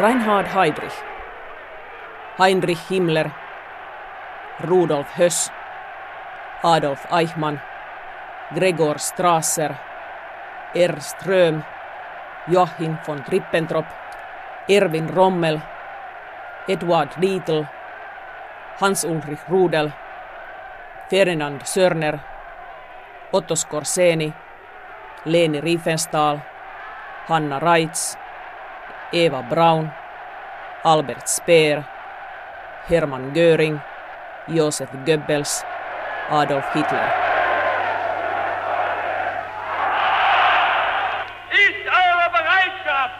Reinhard 0.00 0.54
Heydrich, 0.54 0.94
Heinrich 2.38 2.78
Himmler, 2.88 3.32
Rudolf 4.70 5.18
Höss, 5.18 5.50
Adolf 6.62 7.04
Eichmann, 7.10 7.60
Gregor 8.54 9.00
Strasser, 9.00 9.74
Ernst 10.72 11.16
Röhm, 11.26 11.64
Joachim 12.46 12.96
von 13.02 13.24
Trippentrop, 13.24 13.86
Erwin 14.68 15.10
Rommel, 15.10 15.60
Edward 16.68 17.16
Dietl, 17.20 17.66
Hans-Ulrich 18.80 19.40
Rudel, 19.50 19.92
Ferdinand 21.10 21.66
Sörner, 21.66 22.20
Otto 23.32 23.56
Skorseni, 23.56 24.32
Leni 25.24 25.58
Riefenstahl, 25.58 26.40
Hanna 27.28 27.58
Reitz, 27.58 28.16
Eva 29.12 29.42
Braun, 29.42 29.90
Albert 30.84 31.28
Speer, 31.28 31.84
Hermann 32.88 33.32
Göring, 33.32 33.80
Josef 34.48 34.88
Goebbels, 35.06 35.64
Adolf 36.30 36.66
Hitler. 36.74 37.08
Ist 41.50 41.84
eure 41.86 42.30
Bereitschaft, 42.30 43.14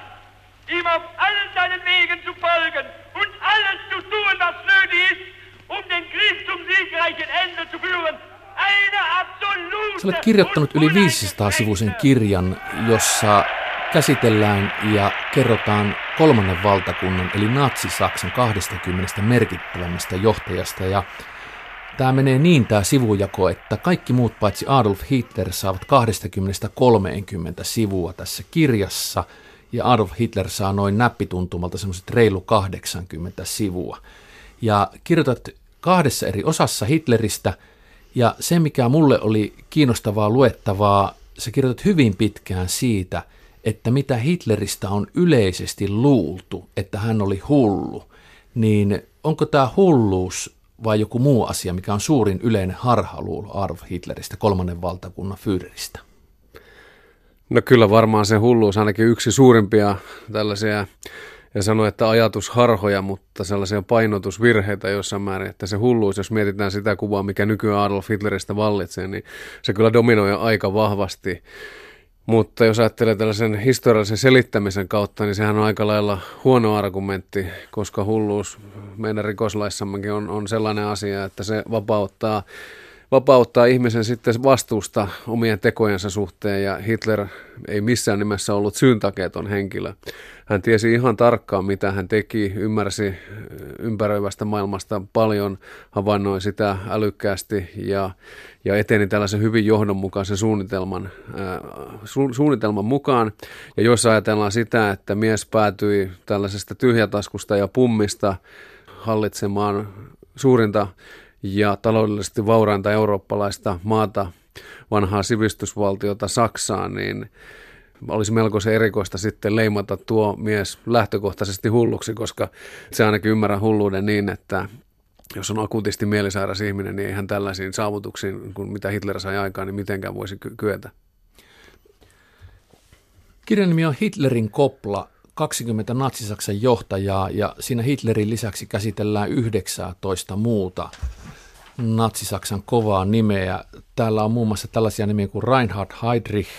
ihm 0.68 0.86
auf 0.86 1.02
allen 1.16 1.48
seinen 1.54 1.80
Wegen 1.84 2.22
zu 2.22 2.34
folgen 2.34 2.86
und 3.14 3.30
alles 3.40 3.80
zu 3.90 3.98
tun, 4.02 4.34
was 4.38 4.56
nötig 4.68 5.10
ist, 5.10 5.22
um 5.68 5.82
den 5.88 6.04
Krieg 6.12 6.46
zum 6.46 6.58
siegreichen 6.68 7.28
Ende 7.42 7.70
zu 7.70 7.78
führen, 7.78 8.16
eine 8.56 9.00
absolute... 9.20 10.00
Sä 10.00 10.06
olet 10.06 10.20
kirjoittanut 10.20 10.74
yli 10.74 10.88
500-sivuisen 10.88 11.94
kirjan, 11.98 12.56
jossa 12.88 13.44
käsitellään 13.92 14.72
ja 14.94 15.10
kerrotaan 15.34 15.96
kolmannen 16.18 16.62
valtakunnan 16.62 17.30
eli 17.34 17.48
Natsi-Saksan 17.48 18.32
20 18.32 19.22
merkittävämmästä 19.22 20.16
johtajasta. 20.16 20.84
Ja 20.84 21.02
Tämä 21.98 22.12
menee 22.12 22.38
niin 22.38 22.66
tämä 22.66 22.82
sivujako, 22.82 23.48
että 23.48 23.76
kaikki 23.76 24.12
muut 24.12 24.32
paitsi 24.40 24.64
Adolf 24.68 25.00
Hitler 25.10 25.52
saavat 25.52 25.82
20-30 25.82 25.86
sivua 27.62 28.12
tässä 28.12 28.42
kirjassa. 28.50 29.24
Ja 29.72 29.92
Adolf 29.92 30.12
Hitler 30.20 30.48
saa 30.48 30.72
noin 30.72 30.98
näppituntumalta 30.98 31.78
semmoiset 31.78 32.10
reilu 32.10 32.40
80 32.40 33.44
sivua. 33.44 33.98
Ja 34.60 34.90
kirjoitat 35.04 35.48
kahdessa 35.80 36.26
eri 36.26 36.44
osassa 36.44 36.86
Hitleristä. 36.86 37.54
Ja 38.14 38.34
se 38.40 38.58
mikä 38.58 38.88
mulle 38.88 39.20
oli 39.20 39.54
kiinnostavaa 39.70 40.30
luettavaa, 40.30 41.14
sä 41.38 41.50
kirjoitat 41.50 41.84
hyvin 41.84 42.16
pitkään 42.16 42.68
siitä, 42.68 43.22
että 43.68 43.90
mitä 43.90 44.16
Hitleristä 44.16 44.88
on 44.88 45.06
yleisesti 45.14 45.88
luultu, 45.88 46.68
että 46.76 46.98
hän 46.98 47.22
oli 47.22 47.38
hullu, 47.38 48.04
niin 48.54 49.02
onko 49.24 49.46
tämä 49.46 49.70
hulluus 49.76 50.56
vai 50.84 51.00
joku 51.00 51.18
muu 51.18 51.44
asia, 51.44 51.72
mikä 51.72 51.94
on 51.94 52.00
suurin 52.00 52.40
yleinen 52.42 52.76
harhaluulo 52.80 53.60
Adolf 53.60 53.82
Hitleristä, 53.90 54.36
kolmannen 54.36 54.82
valtakunnan 54.82 55.38
Führeristä? 55.38 56.00
No 57.50 57.62
kyllä 57.64 57.90
varmaan 57.90 58.26
se 58.26 58.36
hulluus 58.36 58.76
ainakin 58.76 59.06
yksi 59.06 59.32
suurimpia 59.32 59.96
tällaisia, 60.32 60.86
ja 61.54 61.62
sano, 61.62 61.86
että 61.86 62.08
ajatusharhoja, 62.08 63.02
mutta 63.02 63.44
sellaisia 63.44 63.82
painotusvirheitä 63.82 64.88
jossain 64.88 65.22
määrin, 65.22 65.50
että 65.50 65.66
se 65.66 65.76
hulluus, 65.76 66.16
jos 66.16 66.30
mietitään 66.30 66.70
sitä 66.70 66.96
kuvaa, 66.96 67.22
mikä 67.22 67.46
nykyään 67.46 67.80
Adolf 67.80 68.10
Hitleristä 68.10 68.56
vallitsee, 68.56 69.08
niin 69.08 69.24
se 69.62 69.72
kyllä 69.72 69.92
dominoi 69.92 70.32
aika 70.32 70.74
vahvasti 70.74 71.42
mutta 72.28 72.64
jos 72.64 72.78
ajattelee 72.78 73.14
tällaisen 73.14 73.58
historiallisen 73.58 74.16
selittämisen 74.16 74.88
kautta, 74.88 75.24
niin 75.24 75.34
sehän 75.34 75.56
on 75.56 75.64
aika 75.64 75.86
lailla 75.86 76.18
huono 76.44 76.76
argumentti, 76.76 77.46
koska 77.70 78.04
hulluus 78.04 78.58
meidän 78.96 79.24
rikoslaissammekin 79.24 80.12
on, 80.12 80.28
on 80.28 80.48
sellainen 80.48 80.84
asia, 80.84 81.24
että 81.24 81.42
se 81.42 81.62
vapauttaa, 81.70 82.42
vapauttaa 83.10 83.66
ihmisen 83.66 84.04
sitten 84.04 84.42
vastuusta 84.42 85.08
omien 85.26 85.60
tekojensa 85.60 86.10
suhteen 86.10 86.64
ja 86.64 86.76
Hitler 86.76 87.26
ei 87.68 87.80
missään 87.80 88.18
nimessä 88.18 88.54
ollut 88.54 88.74
syyntakeeton 88.74 89.46
henkilö. 89.46 89.92
Hän 90.46 90.62
tiesi 90.62 90.94
ihan 90.94 91.16
tarkkaan, 91.16 91.64
mitä 91.64 91.92
hän 91.92 92.08
teki, 92.08 92.52
ymmärsi 92.56 93.14
ympäröivästä 93.78 94.44
maailmasta 94.44 95.02
paljon, 95.12 95.58
havainnoi 95.90 96.40
sitä 96.40 96.76
älykkäästi 96.88 97.70
ja, 97.76 98.10
ja 98.64 98.76
eteni 98.76 99.06
tällaisen 99.06 99.42
hyvin 99.42 99.66
johdonmukaisen 99.66 100.36
suunnitelman, 100.36 101.10
äh, 101.40 102.00
su, 102.04 102.28
suunnitelman 102.32 102.84
mukaan. 102.84 103.32
Ja 103.76 103.82
jos 103.82 104.06
ajatellaan 104.06 104.52
sitä, 104.52 104.90
että 104.90 105.14
mies 105.14 105.46
päätyi 105.46 106.10
tällaisesta 106.26 106.74
tyhjätaskusta 106.74 107.56
ja 107.56 107.68
pummista 107.68 108.36
hallitsemaan 108.86 109.88
suurinta 110.36 110.86
ja 111.42 111.76
taloudellisesti 111.76 112.46
vaurainta 112.46 112.92
eurooppalaista 112.92 113.80
maata, 113.82 114.32
vanhaa 114.90 115.22
sivistysvaltiota 115.22 116.28
Saksaan, 116.28 116.94
niin 116.94 117.30
olisi 118.08 118.32
melkoisen 118.32 118.74
erikoista 118.74 119.18
sitten 119.18 119.56
leimata 119.56 119.96
tuo 119.96 120.36
mies 120.36 120.78
lähtökohtaisesti 120.86 121.68
hulluksi, 121.68 122.14
koska 122.14 122.48
se 122.92 123.04
ainakin 123.04 123.30
ymmärrä 123.30 123.60
hulluuden 123.60 124.06
niin, 124.06 124.28
että 124.28 124.68
jos 125.36 125.50
on 125.50 125.58
akuutisti 125.58 126.06
mielisairas 126.06 126.60
ihminen, 126.60 126.96
niin 126.96 127.08
eihän 127.08 127.26
tällaisiin 127.26 127.72
saavutuksiin, 127.72 128.54
kuin 128.54 128.72
mitä 128.72 128.90
Hitler 128.90 129.20
sai 129.20 129.38
aikaan, 129.38 129.66
niin 129.66 129.74
mitenkään 129.74 130.14
voisi 130.14 130.36
ky- 130.40 130.54
kyetä. 130.56 130.90
Kirjan 133.46 133.68
nimi 133.68 133.84
on 133.84 133.94
Hitlerin 134.00 134.50
kopla, 134.50 135.08
20 135.34 135.94
natsisaksan 135.94 136.62
johtajaa 136.62 137.30
ja 137.30 137.54
siinä 137.60 137.82
Hitlerin 137.82 138.30
lisäksi 138.30 138.66
käsitellään 138.66 139.28
19 139.28 140.36
muuta 140.36 140.88
natsisaksan 141.78 142.62
kovaa 142.66 143.04
nimeä. 143.04 143.64
Täällä 143.96 144.24
on 144.24 144.30
muun 144.30 144.48
muassa 144.48 144.68
tällaisia 144.68 145.06
nimiä 145.06 145.28
kuin 145.28 145.42
Reinhard 145.42 145.90
Heydrich, 146.02 146.50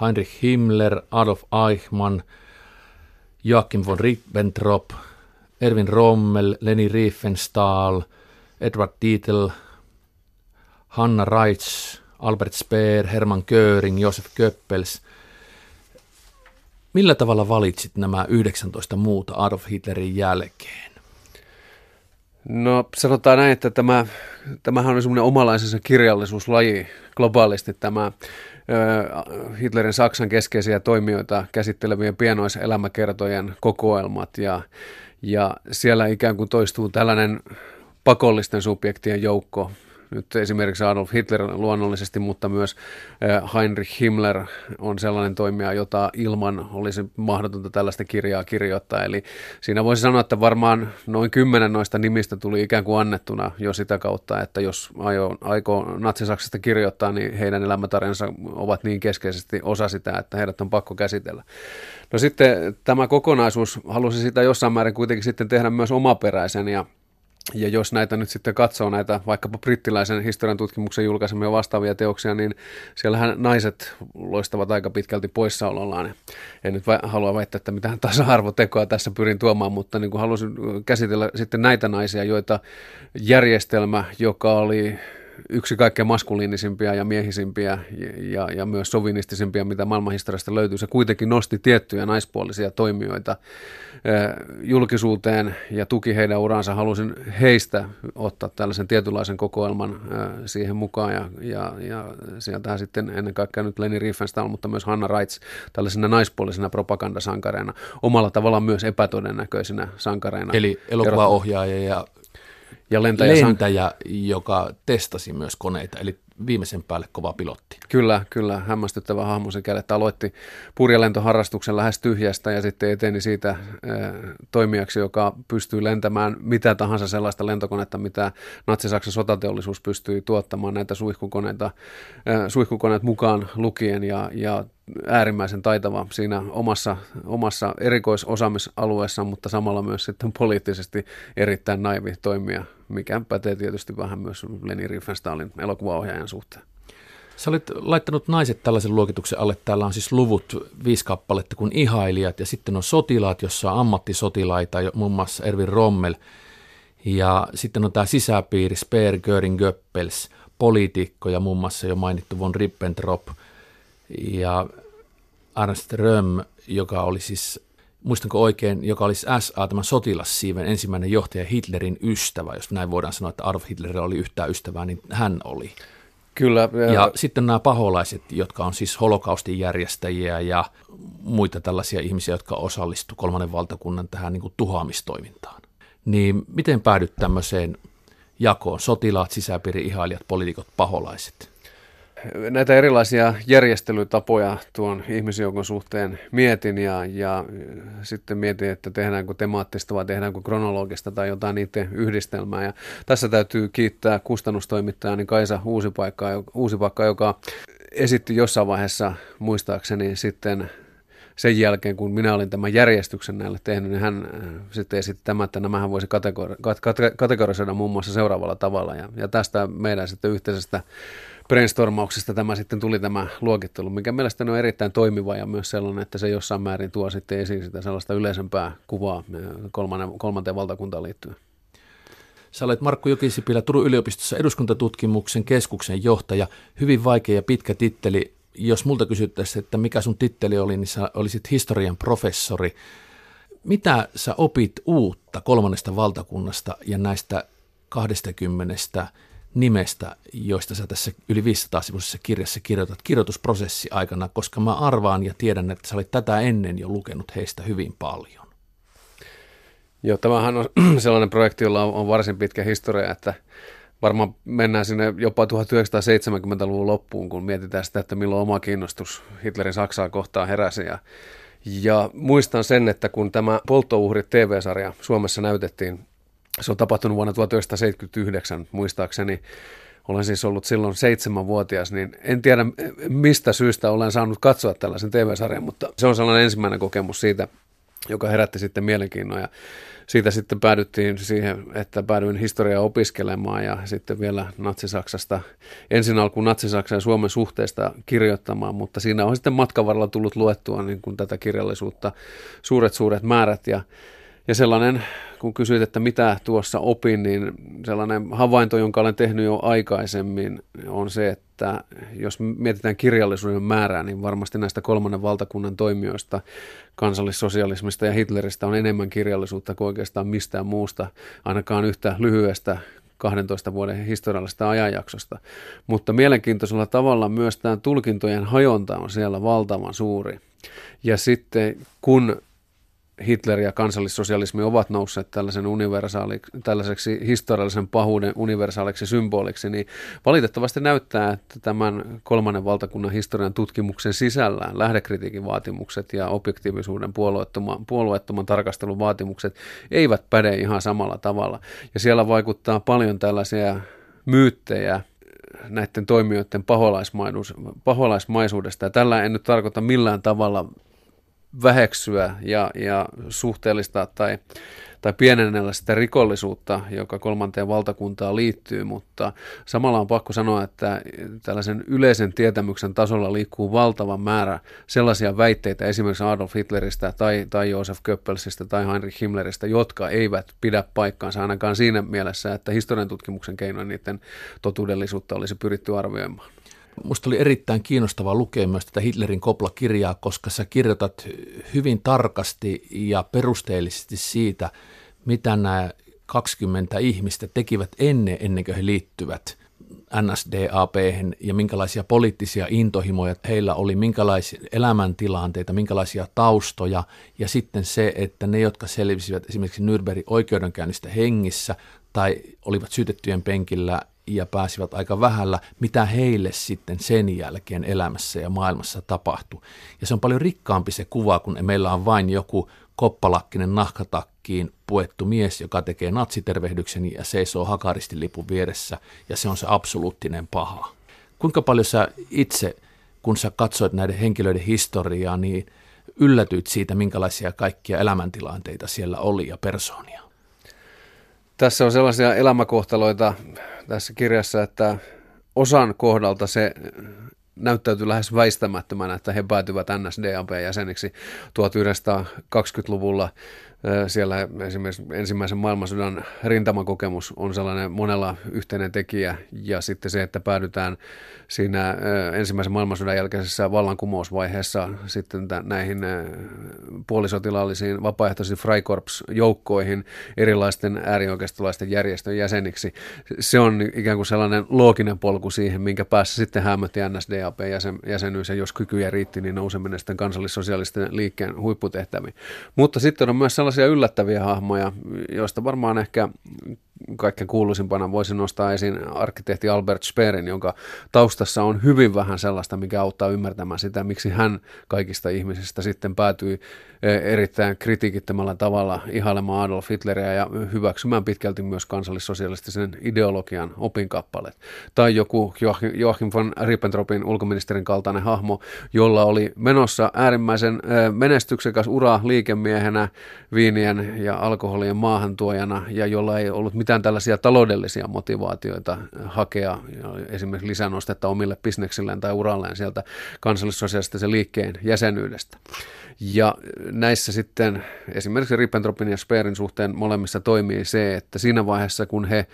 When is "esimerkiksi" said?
40.36-40.84, 375.86-376.24, 409.48-409.82, 454.66-455.02, 520.28-520.68, 528.14-528.56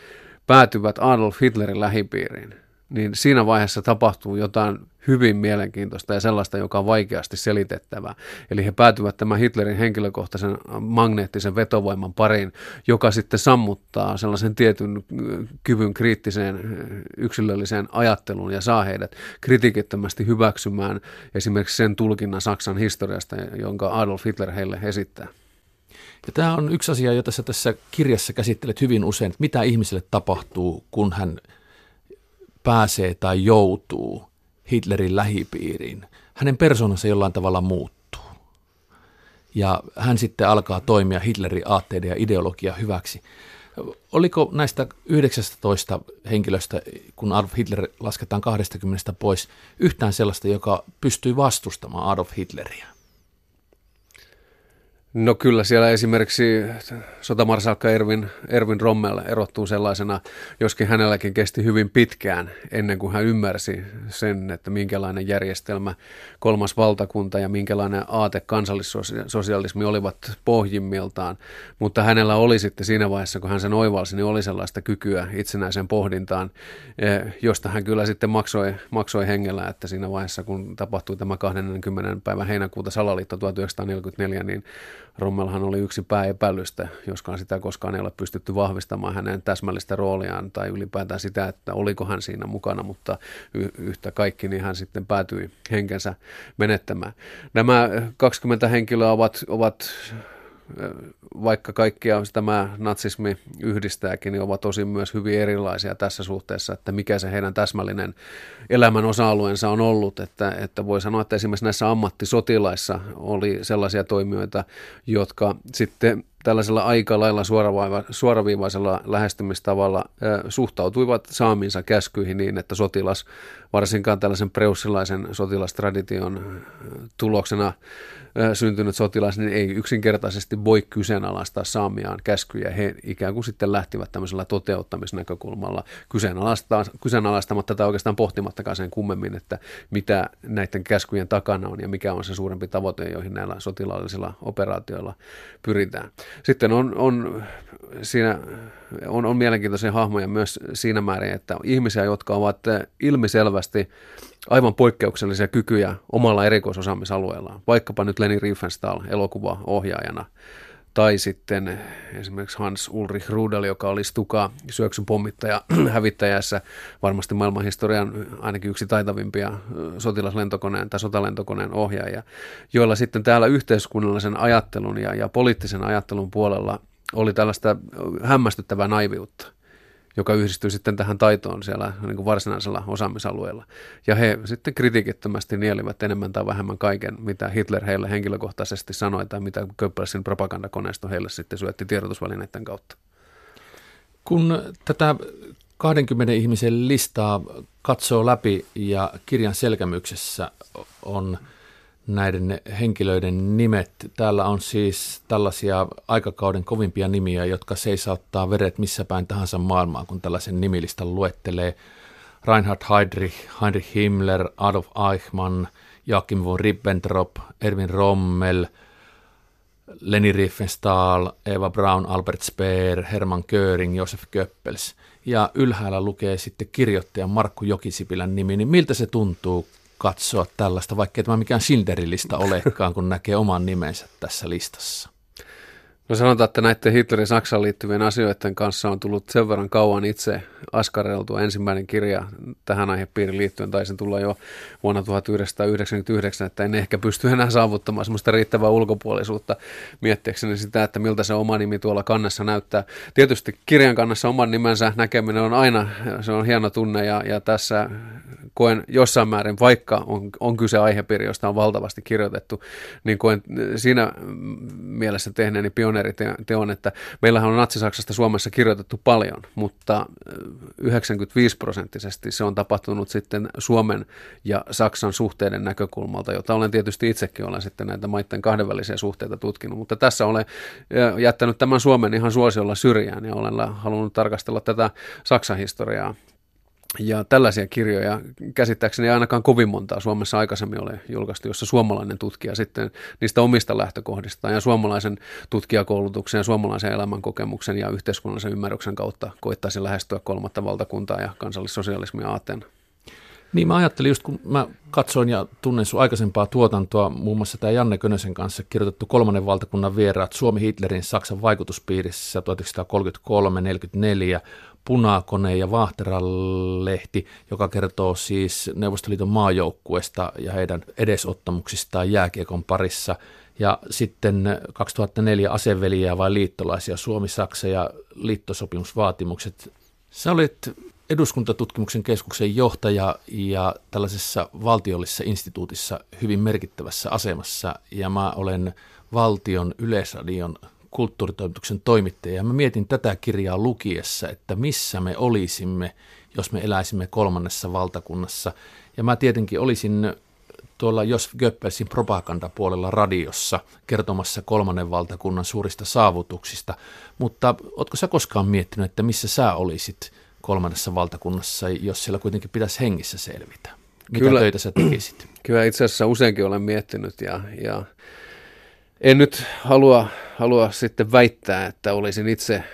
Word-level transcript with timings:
päätyvät 0.47 0.97
Adolf 0.99 1.41
Hitlerin 1.43 1.81
lähipiiriin, 1.81 2.55
niin 2.91 3.15
siinä 3.15 3.47
vaiheessa 3.47 3.83
tapahtuu 3.83 4.37
jotain 4.37 4.79
hyvin 5.09 5.37
mielenkiintoista 5.37 6.15
ja 6.15 6.21
sellaista, 6.21 6.59
joka 6.59 6.79
on 6.79 6.87
vaikeasti 6.87 7.37
selitettävää. 7.37 8.15
Eli 8.51 8.65
he 8.65 8.73
päätyvät 8.73 9.17
tämän 9.17 9.39
Hitlerin 9.39 9.77
henkilökohtaisen 9.77 10.59
magneettisen 10.81 11.55
vetovoiman 11.55 12.15
pariin, 12.15 12.53
joka 12.87 13.11
sitten 13.11 13.39
sammuttaa 13.39 14.17
sellaisen 14.17 14.55
tietyn 14.55 15.05
kyvyn 15.65 15.95
kriittiseen 15.95 16.61
yksilölliseen 17.17 17.89
ajatteluun 17.93 18.53
ja 18.53 18.61
saa 18.61 18.85
heidät 18.85 19.17
kritikittömästi 19.41 20.27
hyväksymään 20.27 21.01
esimerkiksi 21.35 21.77
sen 21.77 21.97
tulkinnan 21.97 22.41
Saksan 22.41 22.79
historiasta, 22.79 23.37
jonka 23.37 24.01
Adolf 24.01 24.25
Hitler 24.25 24.51
heille 24.51 24.79
esittää. 24.83 25.29
Ja 26.27 26.33
tämä 26.33 26.55
on 26.55 26.73
yksi 26.73 26.93
asia, 26.93 27.13
jota 27.13 27.31
sä 27.31 27.43
tässä 27.43 27.75
kirjassa 27.91 28.33
käsittelet 28.33 28.81
hyvin 28.81 29.05
usein, 29.05 29.31
että 29.31 29.41
mitä 29.41 29.63
ihmiselle 29.63 30.03
tapahtuu, 30.11 30.85
kun 30.91 31.13
hän 31.13 31.39
pääsee 32.63 33.15
tai 33.15 33.45
joutuu 33.45 34.29
Hitlerin 34.73 35.17
lähipiiriin. 35.17 36.07
Hänen 36.35 36.57
persoonansa 36.57 37.09
jollain 37.09 37.33
tavalla 37.33 37.61
muuttuu. 37.61 38.23
Ja 39.55 39.83
hän 39.97 40.19
sitten 40.19 40.49
alkaa 40.49 40.81
toimia 40.81 41.21
Hitlerin 41.21 41.63
aatteiden 41.67 42.09
ja 42.11 42.17
ideologia 42.19 42.73
hyväksi. 42.73 43.23
Oliko 44.13 44.51
näistä 44.53 44.87
19 45.07 46.01
henkilöstä, 46.31 46.83
kun 47.17 47.33
Adolf 47.33 47.57
Hitler 47.57 47.89
lasketaan 48.01 48.43
20 48.43 49.13
pois, 49.13 49.49
yhtään 49.79 50.13
sellaista, 50.13 50.49
joka 50.49 50.85
pystyi 51.01 51.37
vastustamaan 51.37 52.09
Adolf 52.09 52.31
Hitleriä? 52.37 52.98
No 55.15 55.35
kyllä 55.35 55.65
siellä 55.65 55.91
esimerkiksi 55.91 56.63
sotamarsalkka 57.21 57.91
Ervin, 57.91 58.27
Ervin 58.49 58.81
Rommel 58.81 59.19
erottuu 59.19 59.67
sellaisena, 59.67 60.21
joskin 60.61 60.87
hänelläkin 60.87 61.35
kesti 61.35 61.65
hyvin 61.65 61.91
pitkään 61.91 62.51
ennen 62.71 62.99
kuin 62.99 63.13
hän 63.13 63.25
ymmärsi 63.25 63.83
sen, 64.09 64.51
että 64.51 64.71
minkälainen 64.71 65.29
järjestelmä 65.29 65.95
kolmas 66.39 66.77
valtakunta 66.77 67.39
ja 67.39 67.49
minkälainen 67.49 68.05
aate 68.09 68.41
kansallissosialismi 68.41 69.85
olivat 69.85 70.17
pohjimmiltaan. 70.45 71.39
Mutta 71.79 72.03
hänellä 72.03 72.37
oli 72.37 72.59
sitten 72.59 72.87
siinä 72.87 73.11
vaiheessa, 73.11 73.41
kun 73.41 73.51
hän 73.51 73.61
sen 73.61 73.75
oivalsi, 73.75 74.17
niin 74.17 74.25
oli 74.25 74.43
sellaista 74.43 74.83
kykyä 74.83 75.29
itsenäisen 75.33 75.89
pohdintaan, 75.89 76.51
eh, 76.99 77.35
josta 77.43 77.69
hän 77.69 77.85
kyllä 77.85 78.07
sitten 78.07 78.31
maksoi, 78.31 78.75
maksoi 78.91 79.27
hengellä, 79.27 79.69
että 79.69 79.87
siinä 79.87 80.11
vaiheessa, 80.11 80.43
kun 80.43 80.77
tapahtui 80.77 81.17
tämä 81.17 81.37
20. 81.37 82.17
päivän 82.25 82.47
heinäkuuta 82.47 82.91
salaliitto 82.91 83.37
1944, 83.37 84.43
niin 84.43 84.65
Rommelhan 85.19 85.63
oli 85.63 85.79
yksi 85.79 86.03
pääepäilystä, 86.03 86.89
joskaan 87.07 87.39
sitä 87.39 87.61
koskaan 87.61 87.95
ei 87.95 88.01
ole 88.01 88.13
pystytty 88.17 88.55
vahvistamaan 88.55 89.15
hänen 89.15 89.43
täsmällistä 89.43 89.97
rooliaan 89.97 90.51
tai 90.51 90.69
ylipäätään 90.69 91.21
sitä, 91.21 91.49
että 91.49 91.75
oliko 91.75 92.05
hän 92.05 92.23
siinä 92.23 92.47
mukana, 92.47 92.83
mutta 92.83 93.19
yhtä 93.79 94.13
kaikki 94.13 94.49
niin 94.49 94.63
hän 94.63 94.77
sitten 94.77 95.07
päätyi 95.07 95.51
henkensä 95.71 96.15
menettämään. 96.57 97.13
Nämä 97.55 97.89
20 98.17 98.69
henkilöä 98.69 99.11
ovat, 99.11 99.45
ovat 99.49 99.91
vaikka 101.43 101.73
kaikkia 101.73 102.23
tämä 102.33 102.75
natsismi 102.79 103.37
yhdistääkin, 103.61 104.33
niin 104.33 104.43
ovat 104.43 104.61
tosi 104.61 104.85
myös 104.85 105.15
hyvin 105.15 105.41
erilaisia 105.41 105.95
tässä 105.95 106.25
suhteessa, 106.25 106.73
että 106.73 106.93
mikä 106.93 107.19
se 107.19 107.33
heidän 107.33 107.55
täsmällinen 107.55 108.15
elämän 108.71 109.05
osa-alueensa 109.05 109.69
on 109.69 109.81
ollut. 109.81 110.21
Että, 110.21 110.51
että 110.51 110.87
voi 110.87 111.01
sanoa, 111.01 111.21
että 111.21 111.37
esimerkiksi 111.37 111.65
näissä 111.65 111.91
ammattisotilaissa 111.91 113.01
oli 113.17 113.59
sellaisia 113.63 114.05
toimijoita, 114.05 114.65
jotka 115.07 115.57
sitten 115.75 116.25
tällaisella 116.49 116.83
aika 116.83 117.21
lailla 117.21 117.43
suoraviivaisella 118.11 119.01
lähestymistavalla 119.05 120.05
suhtautuivat 120.49 121.27
saaminsa 121.31 121.83
käskyihin 121.83 122.37
niin, 122.37 122.59
että 122.59 122.75
sotilas, 122.75 123.25
varsinkaan 123.73 124.21
tällaisen 124.21 124.51
preussilaisen 124.51 125.29
sotilastradition 125.33 126.61
tuloksena 127.17 127.73
syntynyt 128.53 128.97
sotilas, 128.97 129.39
niin 129.39 129.53
ei 129.53 129.69
yksinkertaisesti 129.69 130.65
voi 130.65 130.83
kyseenalaistaa 130.83 131.65
saamiaan 131.65 132.19
käskyjä. 132.25 132.71
He 132.71 132.95
ikään 133.03 133.35
kuin 133.35 133.45
sitten 133.45 133.73
lähtivät 133.73 134.13
tämmöisellä 134.13 134.45
toteuttamisnäkökulmalla 134.45 135.85
kyseenalaistamatta 137.01 137.75
tai 137.75 137.87
oikeastaan 137.87 138.17
pohtimattakaan 138.17 138.77
sen 138.77 138.91
kummemmin, 138.91 139.37
että 139.37 139.59
mitä 139.91 140.31
näiden 140.43 140.85
käskyjen 140.85 141.29
takana 141.29 141.69
on 141.69 141.81
ja 141.81 141.89
mikä 141.89 142.13
on 142.13 142.25
se 142.25 142.35
suurempi 142.35 142.69
tavoite, 142.69 143.05
joihin 143.05 143.35
näillä 143.35 143.55
sotilaallisilla 143.59 144.35
operaatioilla 144.43 145.15
pyritään. 145.63 146.11
Sitten 146.43 146.73
on, 146.73 146.95
on 146.97 147.43
siinä 148.03 148.39
on, 149.07 149.27
on 149.27 149.37
mielenkiintoisia 149.37 149.93
hahmoja 149.93 150.29
myös 150.29 150.61
siinä 150.73 151.01
määrin, 151.01 151.33
että 151.33 151.57
ihmisiä, 151.65 152.05
jotka 152.05 152.35
ovat 152.35 152.59
ilmiselvästi 153.01 153.89
aivan 154.51 154.75
poikkeuksellisia 154.75 155.49
kykyjä 155.49 155.95
omalla 156.13 156.47
erikoisosaamisalueellaan, 156.47 157.61
vaikkapa 157.67 158.05
nyt 158.05 158.19
Leni 158.19 158.39
Riefenstahl 158.39 159.01
elokuvaohjaajana, 159.09 160.25
tai 160.99 161.19
sitten 161.19 161.81
esimerkiksi 162.15 162.59
Hans 162.59 162.91
Ulrich 162.93 163.31
Rudel, 163.31 163.65
joka 163.65 163.89
oli 163.89 164.05
Stuka 164.05 164.51
syöksyn 164.71 165.07
pommittaja 165.07 165.65
hävittäjässä, 165.95 166.61
varmasti 167.03 167.35
maailmanhistorian 167.35 168.27
ainakin 168.41 168.71
yksi 168.71 168.87
taitavimpia 168.87 169.53
sotilaslentokoneen 169.99 170.91
tai 170.91 171.01
sotalentokoneen 171.01 171.73
ohjaajia, 171.73 172.23
joilla 172.73 172.95
sitten 172.95 173.23
täällä 173.23 173.47
yhteiskunnallisen 173.47 174.41
ajattelun 174.41 174.99
ja, 174.99 175.15
ja 175.15 175.29
poliittisen 175.29 175.85
ajattelun 175.85 176.31
puolella 176.31 176.81
oli 177.13 177.33
tällaista 177.33 177.77
hämmästyttävää 178.23 178.89
naiviutta 178.89 179.53
joka 180.19 180.35
yhdistyy 180.35 180.71
sitten 180.71 180.97
tähän 180.97 181.19
taitoon 181.19 181.63
siellä 181.63 181.93
niin 182.03 182.17
kuin 182.17 182.25
varsinaisella 182.25 182.85
osaamisalueella. 182.87 183.65
Ja 184.07 184.15
he 184.15 184.39
sitten 184.45 184.75
kritiikittömästi 184.75 185.57
nielivät 185.57 186.03
enemmän 186.03 186.33
tai 186.33 186.47
vähemmän 186.47 186.79
kaiken, 186.79 187.17
mitä 187.19 187.49
Hitler 187.49 187.85
heille 187.85 188.11
henkilökohtaisesti 188.11 188.93
sanoi 188.93 189.27
tai 189.27 189.41
mitä 189.41 189.67
Goebbelsin 189.79 190.25
propagandakoneisto 190.25 191.09
heille 191.09 191.29
sitten 191.29 191.59
syötti 191.59 191.85
tiedotusvälineiden 191.85 192.65
kautta. 192.65 192.97
Kun 194.25 194.63
tätä 194.85 195.15
20 195.77 196.33
ihmisen 196.33 196.89
listaa 196.89 197.41
katsoo 197.83 198.27
läpi 198.27 198.67
ja 198.75 199.13
kirjan 199.27 199.55
selkämyksessä 199.55 200.51
on– 201.03 201.39
näiden 202.09 202.61
henkilöiden 202.81 203.57
nimet. 203.57 203.91
Täällä 204.17 204.45
on 204.45 204.61
siis 204.61 205.23
tällaisia 205.29 205.87
aikakauden 206.09 206.65
kovimpia 206.65 207.09
nimiä, 207.09 207.45
jotka 207.45 207.77
seisauttaa 207.77 208.51
veret 208.51 208.79
missä 208.79 209.05
päin 209.05 209.27
tahansa 209.27 209.59
maailmaan, 209.59 210.07
kun 210.07 210.21
tällaisen 210.21 210.61
nimilistan 210.61 211.15
luettelee. 211.15 211.75
Reinhard 212.45 212.81
Heydrich, 212.91 213.35
Heinrich 213.63 213.95
Himmler, 213.95 214.49
Adolf 214.57 214.87
Eichmann, 215.13 215.69
Joachim 216.07 216.45
von 216.45 216.61
Ribbentrop, 216.61 217.37
Erwin 217.61 217.91
Rommel, 217.91 218.67
Leni 220.01 220.33
Riefenstahl, 220.33 221.29
Eva 221.47 221.71
Braun, 221.71 222.07
Albert 222.07 222.43
Speer, 222.43 223.05
Hermann 223.05 223.45
Göring, 223.49 223.97
Josef 223.97 224.23
Goebbels. 224.33 224.95
Ja 225.27 225.51
ylhäällä 225.55 226.01
lukee 226.01 226.39
sitten 226.39 226.69
kirjoittaja 226.73 227.27
Markku 227.27 227.65
Jokisipilän 227.65 228.37
nimi, 228.37 228.57
niin 228.57 228.69
miltä 228.69 228.95
se 228.95 229.07
tuntuu 229.07 229.67
katsoa 229.99 230.47
tällaista, 230.57 230.97
vaikkei 230.97 231.25
tämä 231.25 231.37
mikään 231.37 231.61
Schindleristä 231.61 232.37
olekaan, 232.37 232.95
kun 232.95 233.09
näkee 233.09 233.37
oman 233.37 233.67
nimensä 233.67 234.09
tässä 234.21 234.49
listassa? 234.49 235.18
No 236.09 236.17
sanotaan, 236.17 236.49
että 236.49 236.61
näiden 236.61 236.93
Hitlerin 236.93 237.27
Saksaan 237.27 237.63
liittyvien 237.63 238.03
asioiden 238.03 238.55
kanssa 238.55 238.91
on 238.91 239.01
tullut 239.01 239.29
sen 239.29 239.49
verran 239.49 239.71
kauan 239.71 240.05
itse 240.05 240.43
askareltua. 240.73 241.41
Ensimmäinen 241.41 241.87
kirja 241.87 242.25
tähän 242.65 242.91
aihepiiriin 242.91 243.39
liittyen 243.39 243.71
taisi 243.71 243.95
tulla 243.97 244.21
jo 244.21 244.37
vuonna 244.83 245.03
1999, 245.03 246.47
että 246.47 246.65
en 246.65 246.75
ehkä 246.75 246.99
pysty 246.99 247.29
enää 247.29 247.51
saavuttamaan 247.51 248.05
sellaista 248.05 248.31
riittävää 248.31 248.69
ulkopuolisuutta 248.69 249.57
miettiäkseni 250.01 250.57
sitä, 250.57 250.85
että 250.85 250.99
miltä 250.99 251.23
se 251.23 251.35
oma 251.35 251.59
nimi 251.59 251.79
tuolla 251.79 252.03
kannessa 252.03 252.45
näyttää. 252.45 252.85
Tietysti 253.15 253.59
kirjan 253.67 253.95
kannassa 253.95 254.29
oman 254.29 254.51
nimensä 254.51 254.93
näkeminen 254.97 255.43
on 255.43 255.55
aina, 255.55 255.89
se 256.21 256.33
on 256.33 256.47
hieno 256.47 256.71
tunne 256.71 257.07
ja, 257.07 257.23
ja 257.27 257.41
tässä 257.41 257.91
koen 258.55 258.85
jossain 258.89 259.29
määrin, 259.29 259.57
vaikka 259.61 260.05
on, 260.07 260.31
on 260.41 260.57
kyse 260.57 260.79
aihepiiri, 260.79 261.25
josta 261.25 261.49
on 261.49 261.55
valtavasti 261.55 262.03
kirjoitettu, 262.03 262.63
niin 263.05 263.19
koen 263.19 263.43
siinä 263.77 264.13
mielessä 264.77 265.31
tehneeni 265.35 265.71
pioneeriteon, 265.99 266.71
että 266.71 266.93
meillähän 267.23 267.51
on 267.51 267.57
Natsi-Saksasta 267.57 268.13
Suomessa 268.13 268.51
kirjoitettu 268.51 269.01
paljon, 269.05 269.43
mutta 269.55 270.07
95 270.79 271.57
prosenttisesti 271.57 272.31
se 272.31 272.45
on 272.45 272.55
tapahtunut 272.55 273.09
sitten 273.09 273.49
Suomen 273.59 274.07
ja 274.45 274.65
Saksan 274.71 275.13
suhteiden 275.13 275.65
näkökulmalta, 275.65 276.33
jota 276.33 276.55
olen 276.55 276.71
tietysti 276.71 277.11
itsekin 277.11 277.49
olen 277.49 277.63
sitten 277.63 277.87
näitä 277.87 278.07
maiden 278.07 278.43
kahdenvälisiä 278.43 278.97
suhteita 278.97 279.37
tutkinut, 279.37 279.79
mutta 279.79 279.97
tässä 279.97 280.27
olen 280.27 280.45
jättänyt 281.19 281.59
tämän 281.59 281.81
Suomen 281.81 282.15
ihan 282.15 282.33
suosiolla 282.33 282.75
syrjään 282.75 283.25
ja 283.25 283.35
olen 283.35 283.75
halunnut 283.75 284.13
tarkastella 284.13 284.61
tätä 284.61 284.91
Saksan 285.25 285.59
historiaa 285.59 286.15
ja 286.99 287.25
tällaisia 287.25 287.67
kirjoja 287.67 288.21
käsittääkseni 288.55 289.11
ainakaan 289.11 289.43
kovin 289.43 289.69
montaa 289.69 290.01
Suomessa 290.01 290.39
aikaisemmin 290.39 290.83
ole 290.83 291.01
julkaistu, 291.09 291.49
jossa 291.49 291.67
suomalainen 291.67 292.19
tutkija 292.19 292.55
sitten 292.55 292.91
niistä 293.21 293.43
omista 293.43 293.79
lähtökohdistaan 293.79 294.55
ja 294.55 294.61
suomalaisen 294.61 295.19
tutkijakoulutuksen 295.51 296.39
ja 296.39 296.43
suomalaisen 296.43 296.93
elämänkokemuksen 296.93 297.79
ja 297.79 297.89
yhteiskunnallisen 297.89 298.53
ymmärryksen 298.53 298.95
kautta 298.95 299.31
koittaisi 299.41 299.83
lähestyä 299.83 300.21
kolmatta 300.25 300.65
valtakuntaa 300.65 301.21
ja 301.21 301.31
kansallissosialismia 301.39 302.29
aateena. 302.29 302.67
Niin 303.53 303.69
mä 303.69 303.77
ajattelin 303.77 304.09
just 304.09 304.23
kun 304.23 304.41
mä 304.45 304.67
katsoin 304.91 305.29
ja 305.29 305.47
tunnen 305.63 305.85
sun 305.85 306.01
aikaisempaa 306.01 306.47
tuotantoa, 306.47 307.11
muun 307.11 307.37
muassa 307.37 307.59
tämä 307.59 307.71
Janne 307.71 307.99
Könösen 307.99 308.35
kanssa 308.35 308.63
kirjoitettu 308.71 309.07
kolmannen 309.07 309.47
valtakunnan 309.47 309.97
vieraat 309.97 310.33
Suomi 310.33 310.61
Hitlerin 310.61 311.03
Saksan 311.03 311.43
vaikutuspiirissä 311.43 312.43
1933-44, 314.41 314.41
Punakone 314.89 315.57
ja 315.57 315.71
Vahteralehti, 315.71 317.27
joka 317.51 317.69
kertoo 317.69 318.15
siis 318.15 318.71
Neuvostoliiton 318.75 319.29
maajoukkuesta 319.29 320.33
ja 320.39 320.53
heidän 320.53 320.85
edesottamuksistaan 320.99 322.13
jääkiekon 322.13 322.65
parissa. 322.65 323.17
Ja 323.59 323.79
sitten 323.91 324.61
2004 324.73 325.51
aseveliä 325.51 326.19
vai 326.19 326.35
liittolaisia 326.35 326.97
Suomi, 326.97 327.29
Saksa 327.29 327.69
ja 327.69 327.91
liittosopimusvaatimukset. 328.15 329.73
Sä 330.11 330.33
olit 330.33 330.59
eduskuntatutkimuksen 331.11 332.03
keskuksen 332.03 332.57
johtaja 332.57 333.17
ja 333.29 333.75
tällaisessa 333.91 334.49
valtiollisessa 334.65 335.25
instituutissa 335.27 336.01
hyvin 336.23 336.41
merkittävässä 336.41 337.11
asemassa 337.11 337.75
ja 337.91 338.11
mä 338.11 338.31
olen 338.31 338.75
valtion 339.13 339.75
yleisradion 339.79 340.57
kulttuuritoimituksen 340.91 341.81
toimittaja. 341.81 342.35
Ja 342.35 342.43
mä 342.43 342.53
mietin 342.53 342.89
tätä 342.89 343.17
kirjaa 343.17 343.59
lukiessa, 343.59 344.29
että 344.29 344.57
missä 344.57 345.01
me 345.01 345.17
olisimme, 345.17 345.95
jos 346.37 346.53
me 346.53 346.61
eläisimme 346.65 347.07
kolmannessa 347.07 347.73
valtakunnassa. 347.73 348.53
Ja 348.97 349.05
mä 349.05 349.17
tietenkin 349.17 349.61
olisin 349.61 350.13
tuolla 350.79 351.05
Jos 351.05 351.31
Göppelsin 351.39 351.89
propagandapuolella 351.89 352.91
radiossa 352.91 353.61
kertomassa 353.87 354.43
kolmannen 354.43 354.91
valtakunnan 354.91 355.45
suurista 355.45 355.85
saavutuksista. 355.85 356.75
Mutta 357.19 357.55
ootko 357.77 357.97
sä 357.97 358.09
koskaan 358.09 358.49
miettinyt, 358.49 358.91
että 358.91 359.03
missä 359.03 359.29
sä 359.29 359.55
olisit 359.55 360.13
kolmannessa 360.41 360.95
valtakunnassa, 360.95 361.69
jos 361.69 362.05
siellä 362.05 362.19
kuitenkin 362.19 362.51
pitäisi 362.51 362.81
hengissä 362.81 363.19
selvitä? 363.19 363.71
Mitä 364.11 364.25
kyllä, 364.25 364.41
töitä 364.41 364.59
sä 364.59 364.73
tekisit? 364.73 365.29
Kyllä 365.43 365.65
itse 365.65 365.85
asiassa 365.85 366.07
useinkin 366.07 366.47
olen 366.47 366.63
miettinyt 366.63 367.21
ja, 367.21 367.41
ja 367.63 367.83
en 369.01 369.19
nyt 369.19 369.45
halua, 369.61 370.09
halua 370.37 370.71
sitten 370.71 371.13
väittää, 371.13 371.67
että 371.67 371.95
olisin 371.95 372.29
itse 372.29 372.65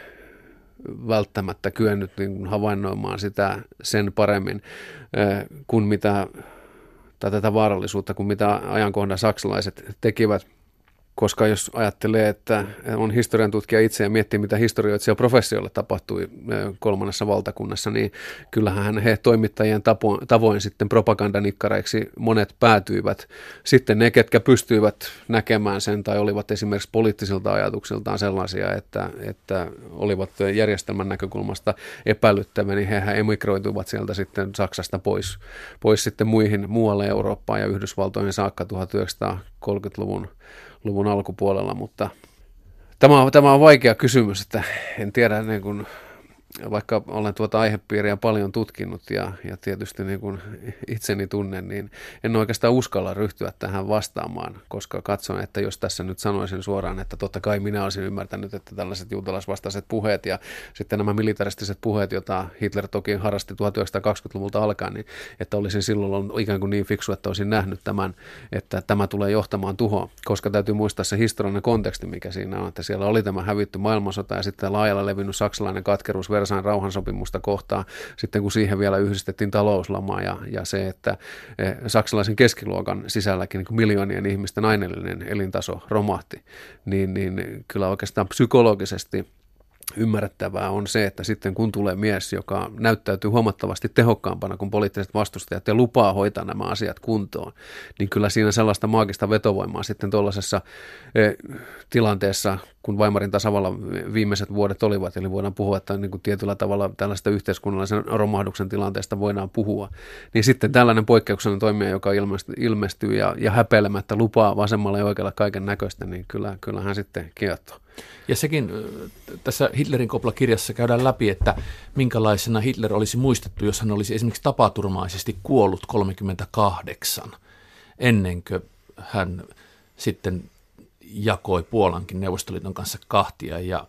välttämättä 0.88 1.70
kyennyt 1.70 2.10
niin 2.18 2.46
havainnoimaan 2.46 3.18
sitä 3.18 3.58
sen 3.82 4.12
paremmin 4.12 4.62
kuin 5.66 5.84
mitä, 5.84 6.26
tai 7.20 7.30
tätä 7.30 7.54
vaarallisuutta 7.54 8.14
kuin 8.14 8.26
mitä 8.26 8.60
ajankohdan 8.66 9.18
saksalaiset 9.18 9.96
tekivät 10.00 10.46
koska 11.14 11.46
jos 11.46 11.70
ajattelee, 11.74 12.29
että 12.29 12.64
on 12.96 13.11
historian 13.11 13.50
tutkija 13.50 13.81
itse 13.81 14.05
ja 14.05 14.11
miettii, 14.11 14.38
mitä 14.38 14.57
historioitsija 14.57 15.14
professiolle 15.14 15.70
tapahtui 15.70 16.29
kolmannessa 16.79 17.27
valtakunnassa, 17.27 17.90
niin 17.90 18.12
kyllähän 18.50 18.98
he 18.98 19.16
toimittajien 19.16 19.83
tavoin 20.29 20.61
sitten 20.61 20.88
propagandanikkareiksi 20.88 22.11
monet 22.18 22.55
päätyivät. 22.61 23.29
Sitten 23.64 23.98
ne, 23.98 24.11
ketkä 24.11 24.40
pystyivät 24.40 24.96
näkemään 25.29 25.81
sen 25.81 26.03
tai 26.03 26.18
olivat 26.18 26.50
esimerkiksi 26.50 26.88
poliittisilta 26.92 27.53
ajatuksiltaan 27.53 28.18
sellaisia, 28.18 28.74
että, 28.74 29.11
että 29.20 29.66
olivat 29.90 30.31
järjestelmän 30.55 31.09
näkökulmasta 31.09 31.74
epäilyttäviä, 32.07 32.74
niin 32.74 32.88
hehän 32.88 33.16
emigroituivat 33.16 33.88
sieltä 33.88 34.14
sitten 34.14 34.55
Saksasta 34.55 34.98
pois, 34.98 35.38
pois 35.81 36.05
sitten 36.05 36.27
muihin 36.27 36.70
muualle 36.70 37.07
Eurooppaan 37.07 37.61
ja 37.61 37.66
Yhdysvaltoihin 37.66 38.33
saakka 38.33 38.64
1930-luvun 38.64 40.29
luvun 40.84 41.06
alkupuolella, 41.06 41.74
mutta 41.74 42.10
Tämä 42.98 43.22
on, 43.22 43.32
tämä 43.32 43.52
on 43.52 43.60
vaikea 43.60 43.94
kysymys, 43.94 44.42
että 44.42 44.62
en 44.98 45.12
tiedä 45.12 45.42
niin 45.42 45.62
kuin, 45.62 45.86
vaikka 46.70 47.02
olen 47.06 47.34
tuota 47.34 47.60
aihepiiriä 47.60 48.16
paljon 48.16 48.52
tutkinut 48.52 49.10
ja, 49.10 49.32
ja 49.44 49.56
tietysti 49.56 50.04
niin 50.04 50.20
kuin 50.20 50.40
itseni 50.88 51.26
tunnen, 51.26 51.68
niin 51.68 51.90
en 52.24 52.36
oikeastaan 52.36 52.72
uskalla 52.72 53.14
ryhtyä 53.14 53.52
tähän 53.58 53.88
vastaamaan, 53.88 54.60
koska 54.68 55.02
katson, 55.02 55.40
että 55.40 55.60
jos 55.60 55.78
tässä 55.78 56.04
nyt 56.04 56.18
sanoisin 56.18 56.62
suoraan, 56.62 57.00
että 57.00 57.16
totta 57.16 57.40
kai 57.40 57.60
minä 57.60 57.84
olisin 57.84 58.02
ymmärtänyt, 58.02 58.54
että 58.54 58.74
tällaiset 58.74 59.10
juutalaisvastaiset 59.10 59.84
puheet 59.88 60.26
ja 60.26 60.38
sitten 60.74 60.98
nämä 60.98 61.14
militaristiset 61.14 61.78
puheet, 61.80 62.12
joita 62.12 62.46
Hitler 62.60 62.88
toki 62.88 63.14
harrasti 63.14 63.54
1920-luvulta 63.54 64.62
alkaen, 64.64 64.94
niin 64.94 65.06
että 65.40 65.56
olisin 65.56 65.82
silloin 65.82 66.14
ollut 66.14 66.40
ikään 66.40 66.60
kuin 66.60 66.70
niin 66.70 66.84
fiksu, 66.84 67.12
että 67.12 67.28
olisin 67.28 67.50
nähnyt 67.50 67.80
tämän, 67.84 68.14
että 68.52 68.82
tämä 68.86 69.06
tulee 69.06 69.30
johtamaan 69.30 69.76
tuhoon, 69.76 70.08
koska 70.24 70.50
täytyy 70.50 70.74
muistaa 70.74 71.04
se 71.04 71.18
historiallinen 71.18 71.62
konteksti, 71.62 72.06
mikä 72.06 72.30
siinä 72.30 72.60
on, 72.60 72.68
että 72.68 72.82
siellä 72.82 73.06
oli 73.06 73.22
tämä 73.22 73.42
hävitty 73.42 73.78
maailmansota 73.78 74.34
ja 74.34 74.42
sitten 74.42 74.72
laajalla 74.72 75.06
levinnyt 75.06 75.36
saksalainen 75.36 75.84
katkeruus 75.84 76.30
Versain 76.44 76.64
rauhansopimusta 76.64 77.40
kohtaan, 77.40 77.85
sitten 78.16 78.42
kun 78.42 78.52
siihen 78.52 78.78
vielä 78.78 78.96
yhdistettiin 78.96 79.50
talouslama 79.50 80.20
ja, 80.20 80.38
ja 80.50 80.64
se, 80.64 80.88
että 80.88 81.16
eh, 81.59 81.76
saksalaisen 81.87 82.37
keskiluokan 82.37 83.04
sisälläkin 83.07 83.59
niin 83.59 83.76
miljoonien 83.76 84.26
ihmisten 84.26 84.64
aineellinen 84.64 85.22
elintaso 85.22 85.80
romahti, 85.88 86.42
niin, 86.85 87.14
niin 87.14 87.64
kyllä 87.68 87.88
oikeastaan 87.88 88.28
psykologisesti 88.28 89.26
ymmärrettävää 89.96 90.70
on 90.70 90.87
se, 90.87 91.07
että 91.07 91.24
sitten 91.24 91.54
kun 91.54 91.72
tulee 91.72 91.96
mies, 91.96 92.33
joka 92.33 92.70
näyttäytyy 92.78 93.30
huomattavasti 93.30 93.88
tehokkaampana 93.88 94.57
kuin 94.57 94.70
poliittiset 94.70 95.14
vastustajat 95.14 95.68
ja 95.68 95.74
lupaa 95.74 96.12
hoitaa 96.12 96.44
nämä 96.44 96.64
asiat 96.64 97.00
kuntoon, 97.00 97.52
niin 97.98 98.11
kyllä 98.11 98.28
siinä 98.28 98.52
sellaista 98.52 98.87
maagista 98.87 99.30
vetovoimaa 99.30 99.83
sitten 99.83 100.11
tuollaisessa 100.11 100.61
eh, 101.14 101.37
tilanteessa, 101.90 102.59
kun 102.84 102.98
Weimarin 102.98 103.30
tasavalla 103.30 103.72
viimeiset 104.12 104.54
vuodet 104.54 104.82
olivat, 104.82 105.16
eli 105.16 105.30
voidaan 105.30 105.54
puhua, 105.54 105.76
että 105.76 105.96
niin 105.96 106.10
kuin 106.10 106.20
tietyllä 106.20 106.54
tavalla 106.54 106.90
tällaista 106.96 107.30
yhteiskunnallisen 107.30 108.04
romahduksen 108.04 108.68
tilanteesta 108.68 109.18
voidaan 109.18 109.50
puhua, 109.50 109.88
niin 110.34 110.44
sitten 110.44 110.72
tällainen 110.72 111.06
poikkeuksellinen 111.06 111.60
toimija, 111.60 111.90
joka 111.90 112.10
ilmestyy 112.56 113.16
ja, 113.16 113.34
ja 113.38 113.50
häpeilemättä 113.50 114.16
lupaa 114.16 114.56
vasemmalla 114.56 114.98
ja 114.98 115.04
oikealla 115.04 115.32
kaiken 115.32 115.66
näköistä, 115.66 116.04
niin 116.04 116.24
kyllä, 116.28 116.58
kyllähän 116.60 116.94
sitten 116.94 117.30
kiehtoo. 117.34 117.76
Ja 118.28 118.36
sekin 118.36 118.70
tässä 119.44 119.70
Hitlerin 119.76 120.08
koplakirjassa 120.08 120.74
käydään 120.74 121.04
läpi, 121.04 121.30
että 121.30 121.54
minkälaisena 121.94 122.60
Hitler 122.60 122.94
olisi 122.94 123.16
muistettu, 123.16 123.64
jos 123.64 123.80
hän 123.80 123.90
olisi 123.90 124.14
esimerkiksi 124.14 124.42
tapaturmaisesti 124.42 125.36
kuollut 125.42 125.86
38 125.86 127.24
ennen 127.98 128.42
kuin 128.42 128.62
hän 128.96 129.42
sitten 129.96 130.44
jakoi 131.14 131.62
Puolankin 131.62 132.20
Neuvostoliiton 132.20 132.74
kanssa 132.74 132.98
kahtia 133.09 133.61
ja 133.61 133.87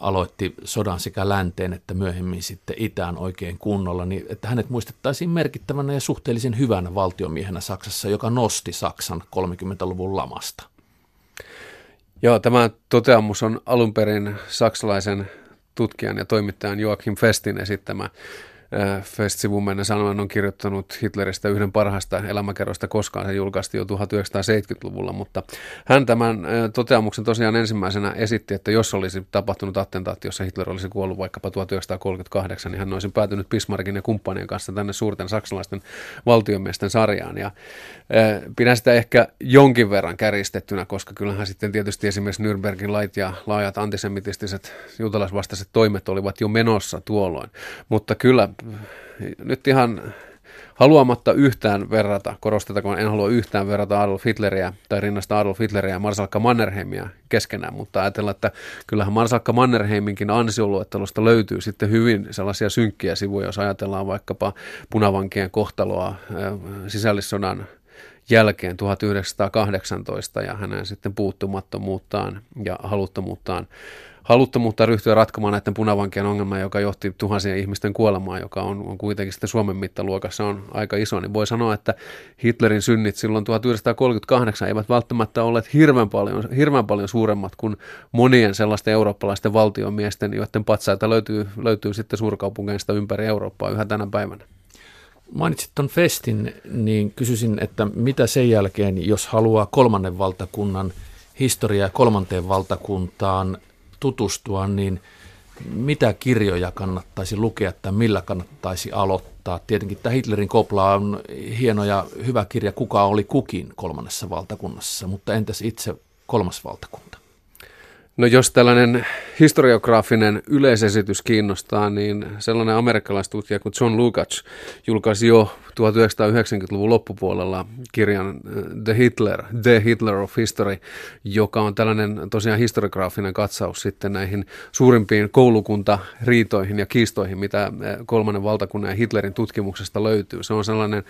aloitti 0.00 0.54
sodan 0.64 1.00
sekä 1.00 1.28
länteen 1.28 1.72
että 1.72 1.94
myöhemmin 1.94 2.42
sitten 2.42 2.76
itään 2.78 3.18
oikein 3.18 3.58
kunnolla, 3.58 4.04
niin 4.04 4.26
että 4.28 4.48
hänet 4.48 4.70
muistettaisiin 4.70 5.30
merkittävänä 5.30 5.92
ja 5.92 6.00
suhteellisen 6.00 6.58
hyvänä 6.58 6.94
valtiomiehenä 6.94 7.60
Saksassa, 7.60 8.08
joka 8.08 8.30
nosti 8.30 8.72
Saksan 8.72 9.22
30-luvun 9.36 10.16
lamasta. 10.16 10.64
Joo, 12.22 12.38
tämä 12.38 12.70
toteamus 12.88 13.42
on 13.42 13.60
alun 13.66 13.94
perin 13.94 14.34
saksalaisen 14.48 15.30
tutkijan 15.74 16.16
ja 16.16 16.24
toimittajan 16.24 16.80
Joachim 16.80 17.16
Festin 17.16 17.58
esittämä 17.58 18.10
Äh, 18.74 19.02
Fest-sivun 19.02 19.64
mennä 19.64 19.84
sanoen 19.84 20.20
on 20.20 20.28
kirjoittanut 20.28 20.98
Hitleristä 21.02 21.48
yhden 21.48 21.72
parhaista 21.72 22.18
elämäkerroista 22.18 22.88
koskaan. 22.88 23.26
Se 23.26 23.32
julkaistiin 23.32 23.78
jo 23.78 23.84
1970-luvulla, 23.84 25.12
mutta 25.12 25.42
hän 25.84 26.06
tämän 26.06 26.44
äh, 26.44 26.50
toteamuksen 26.74 27.24
tosiaan 27.24 27.56
ensimmäisenä 27.56 28.10
esitti, 28.10 28.54
että 28.54 28.70
jos 28.70 28.94
olisi 28.94 29.26
tapahtunut 29.30 29.76
attentaatti, 29.76 30.28
jossa 30.28 30.44
Hitler 30.44 30.70
olisi 30.70 30.88
kuollut 30.88 31.18
vaikkapa 31.18 31.50
1938, 31.50 32.72
niin 32.72 32.78
hän 32.78 32.92
olisi 32.92 33.08
päätynyt 33.08 33.48
Bismarckin 33.48 33.96
ja 33.96 34.02
kumppanien 34.02 34.46
kanssa 34.46 34.72
tänne 34.72 34.92
suurten 34.92 35.28
saksalaisten 35.28 35.82
valtiomiesten 36.26 36.90
sarjaan. 36.90 37.38
Ja 37.38 37.46
äh, 37.46 38.42
pidän 38.56 38.76
sitä 38.76 38.92
ehkä 38.92 39.28
jonkin 39.40 39.90
verran 39.90 40.16
käristettynä, 40.16 40.84
koska 40.84 41.12
kyllähän 41.14 41.46
sitten 41.46 41.72
tietysti 41.72 42.06
esimerkiksi 42.06 42.42
Nürnbergin 42.42 42.92
lait 42.92 43.16
ja 43.16 43.32
laajat 43.46 43.78
antisemitistiset 43.78 44.72
juutalaisvastaiset 44.98 45.68
toimet 45.72 46.08
olivat 46.08 46.40
jo 46.40 46.48
menossa 46.48 47.00
tuolloin. 47.00 47.50
Mutta 47.88 48.14
kyllä 48.14 48.48
nyt 49.44 49.66
ihan 49.66 50.14
haluamatta 50.74 51.32
yhtään 51.32 51.90
verrata, 51.90 52.34
korostetakoon, 52.40 52.98
en 52.98 53.10
halua 53.10 53.28
yhtään 53.28 53.66
verrata 53.66 54.02
Adolf 54.02 54.24
Hitleriä 54.24 54.72
tai 54.88 55.00
rinnasta 55.00 55.38
Adolf 55.38 55.60
Hitleriä 55.60 55.94
ja 55.94 55.98
Marsalkka 55.98 56.38
Mannerheimia 56.38 57.08
keskenään, 57.28 57.74
mutta 57.74 58.00
ajatellaan, 58.00 58.34
että 58.34 58.50
kyllähän 58.86 59.12
Marsalkka 59.12 59.52
Mannerheiminkin 59.52 60.30
ansioluettelosta 60.30 61.24
löytyy 61.24 61.60
sitten 61.60 61.90
hyvin 61.90 62.26
sellaisia 62.30 62.70
synkkiä 62.70 63.14
sivuja, 63.14 63.46
jos 63.46 63.58
ajatellaan 63.58 64.06
vaikkapa 64.06 64.52
punavankien 64.90 65.50
kohtaloa 65.50 66.14
sisällissodan 66.86 67.66
jälkeen 68.30 68.76
1918 68.76 70.42
ja 70.42 70.54
hänen 70.54 70.86
sitten 70.86 71.14
puuttumattomuuttaan 71.14 72.42
ja 72.64 72.78
haluttomuuttaan 72.82 73.66
haluttomuutta 74.28 74.86
ryhtyä 74.86 75.14
ratkomaan 75.14 75.52
näiden 75.52 75.74
punavankien 75.74 76.26
ongelmaa, 76.26 76.58
joka 76.58 76.80
johti 76.80 77.14
tuhansien 77.18 77.58
ihmisten 77.58 77.92
kuolemaan, 77.92 78.40
joka 78.40 78.62
on, 78.62 78.82
on 78.86 78.98
kuitenkin 78.98 79.32
sitten 79.32 79.48
Suomen 79.48 79.76
mittaluokassa 79.76 80.44
on 80.44 80.64
aika 80.72 80.96
iso, 80.96 81.20
niin 81.20 81.34
voi 81.34 81.46
sanoa, 81.46 81.74
että 81.74 81.94
Hitlerin 82.44 82.82
synnit 82.82 83.16
silloin 83.16 83.44
1938 83.44 84.68
eivät 84.68 84.88
välttämättä 84.88 85.42
olleet 85.42 85.74
hirveän 85.74 86.08
paljon, 86.08 86.50
hirveän 86.56 86.86
paljon 86.86 87.08
suuremmat 87.08 87.56
kuin 87.56 87.76
monien 88.12 88.54
sellaisten 88.54 88.92
eurooppalaisten 88.92 89.52
valtiomiesten, 89.52 90.34
joiden 90.34 90.64
patsaita 90.64 91.10
löytyy, 91.10 91.48
löytyy 91.62 91.94
sitten 91.94 92.18
suurkaupungeista 92.18 92.92
ympäri 92.92 93.26
Eurooppaa 93.26 93.70
yhä 93.70 93.84
tänä 93.84 94.06
päivänä. 94.10 94.44
Mainitsit 95.34 95.70
tuon 95.74 95.88
festin, 95.88 96.54
niin 96.72 97.10
kysyisin, 97.10 97.58
että 97.60 97.86
mitä 97.94 98.26
sen 98.26 98.50
jälkeen, 98.50 99.06
jos 99.06 99.26
haluaa 99.26 99.66
kolmannen 99.66 100.18
valtakunnan 100.18 100.92
historiaa 101.40 101.88
kolmanteen 101.88 102.48
valtakuntaan 102.48 103.58
tutustua, 104.00 104.66
niin 104.66 105.00
mitä 105.70 106.12
kirjoja 106.12 106.70
kannattaisi 106.70 107.36
lukea 107.36 107.72
tai 107.82 107.92
millä 107.92 108.22
kannattaisi 108.22 108.92
aloittaa? 108.92 109.60
Tietenkin 109.66 109.98
tämä 110.02 110.12
Hitlerin 110.12 110.48
kopla 110.48 110.94
on 110.94 111.20
hieno 111.58 111.84
ja 111.84 112.06
hyvä 112.26 112.46
kirja, 112.48 112.72
kuka 112.72 113.04
oli 113.04 113.24
kukin 113.24 113.72
kolmannessa 113.76 114.30
valtakunnassa, 114.30 115.06
mutta 115.06 115.34
entäs 115.34 115.62
itse 115.62 115.94
kolmas 116.26 116.64
valtakunta? 116.64 117.18
No 118.16 118.26
jos 118.26 118.50
tällainen 118.50 119.06
historiograafinen 119.40 120.42
yleisesitys 120.46 121.22
kiinnostaa, 121.22 121.90
niin 121.90 122.26
sellainen 122.38 122.74
amerikkalaistutkija 122.74 123.60
kuin 123.60 123.72
John 123.80 123.96
Lukács 123.96 124.44
julkaisi 124.86 125.26
jo 125.26 125.52
1990-luvun 125.78 126.90
loppupuolella 126.90 127.66
kirjan 127.92 128.28
äh, 128.28 128.64
The 128.84 128.96
Hitler, 128.96 129.42
The 129.62 129.82
Hitler 129.84 130.16
of 130.16 130.36
History, 130.36 130.76
joka 131.24 131.60
on 131.60 131.74
tällainen 131.74 132.30
tosiaan 132.30 132.58
historiograafinen 132.58 133.34
katsaus 133.34 133.82
sitten 133.82 134.12
näihin 134.12 134.46
suurimpiin 134.72 135.30
koulukuntariitoihin 135.30 136.78
ja 136.78 136.86
kiistoihin, 136.86 137.38
mitä 137.38 137.64
äh, 137.64 137.72
kolmannen 138.06 138.42
valtakunnan 138.42 138.90
ja 138.90 138.96
Hitlerin 138.96 139.34
tutkimuksesta 139.34 140.02
löytyy. 140.02 140.42
Se 140.42 140.54
on 140.54 140.64
sellainen 140.64 141.02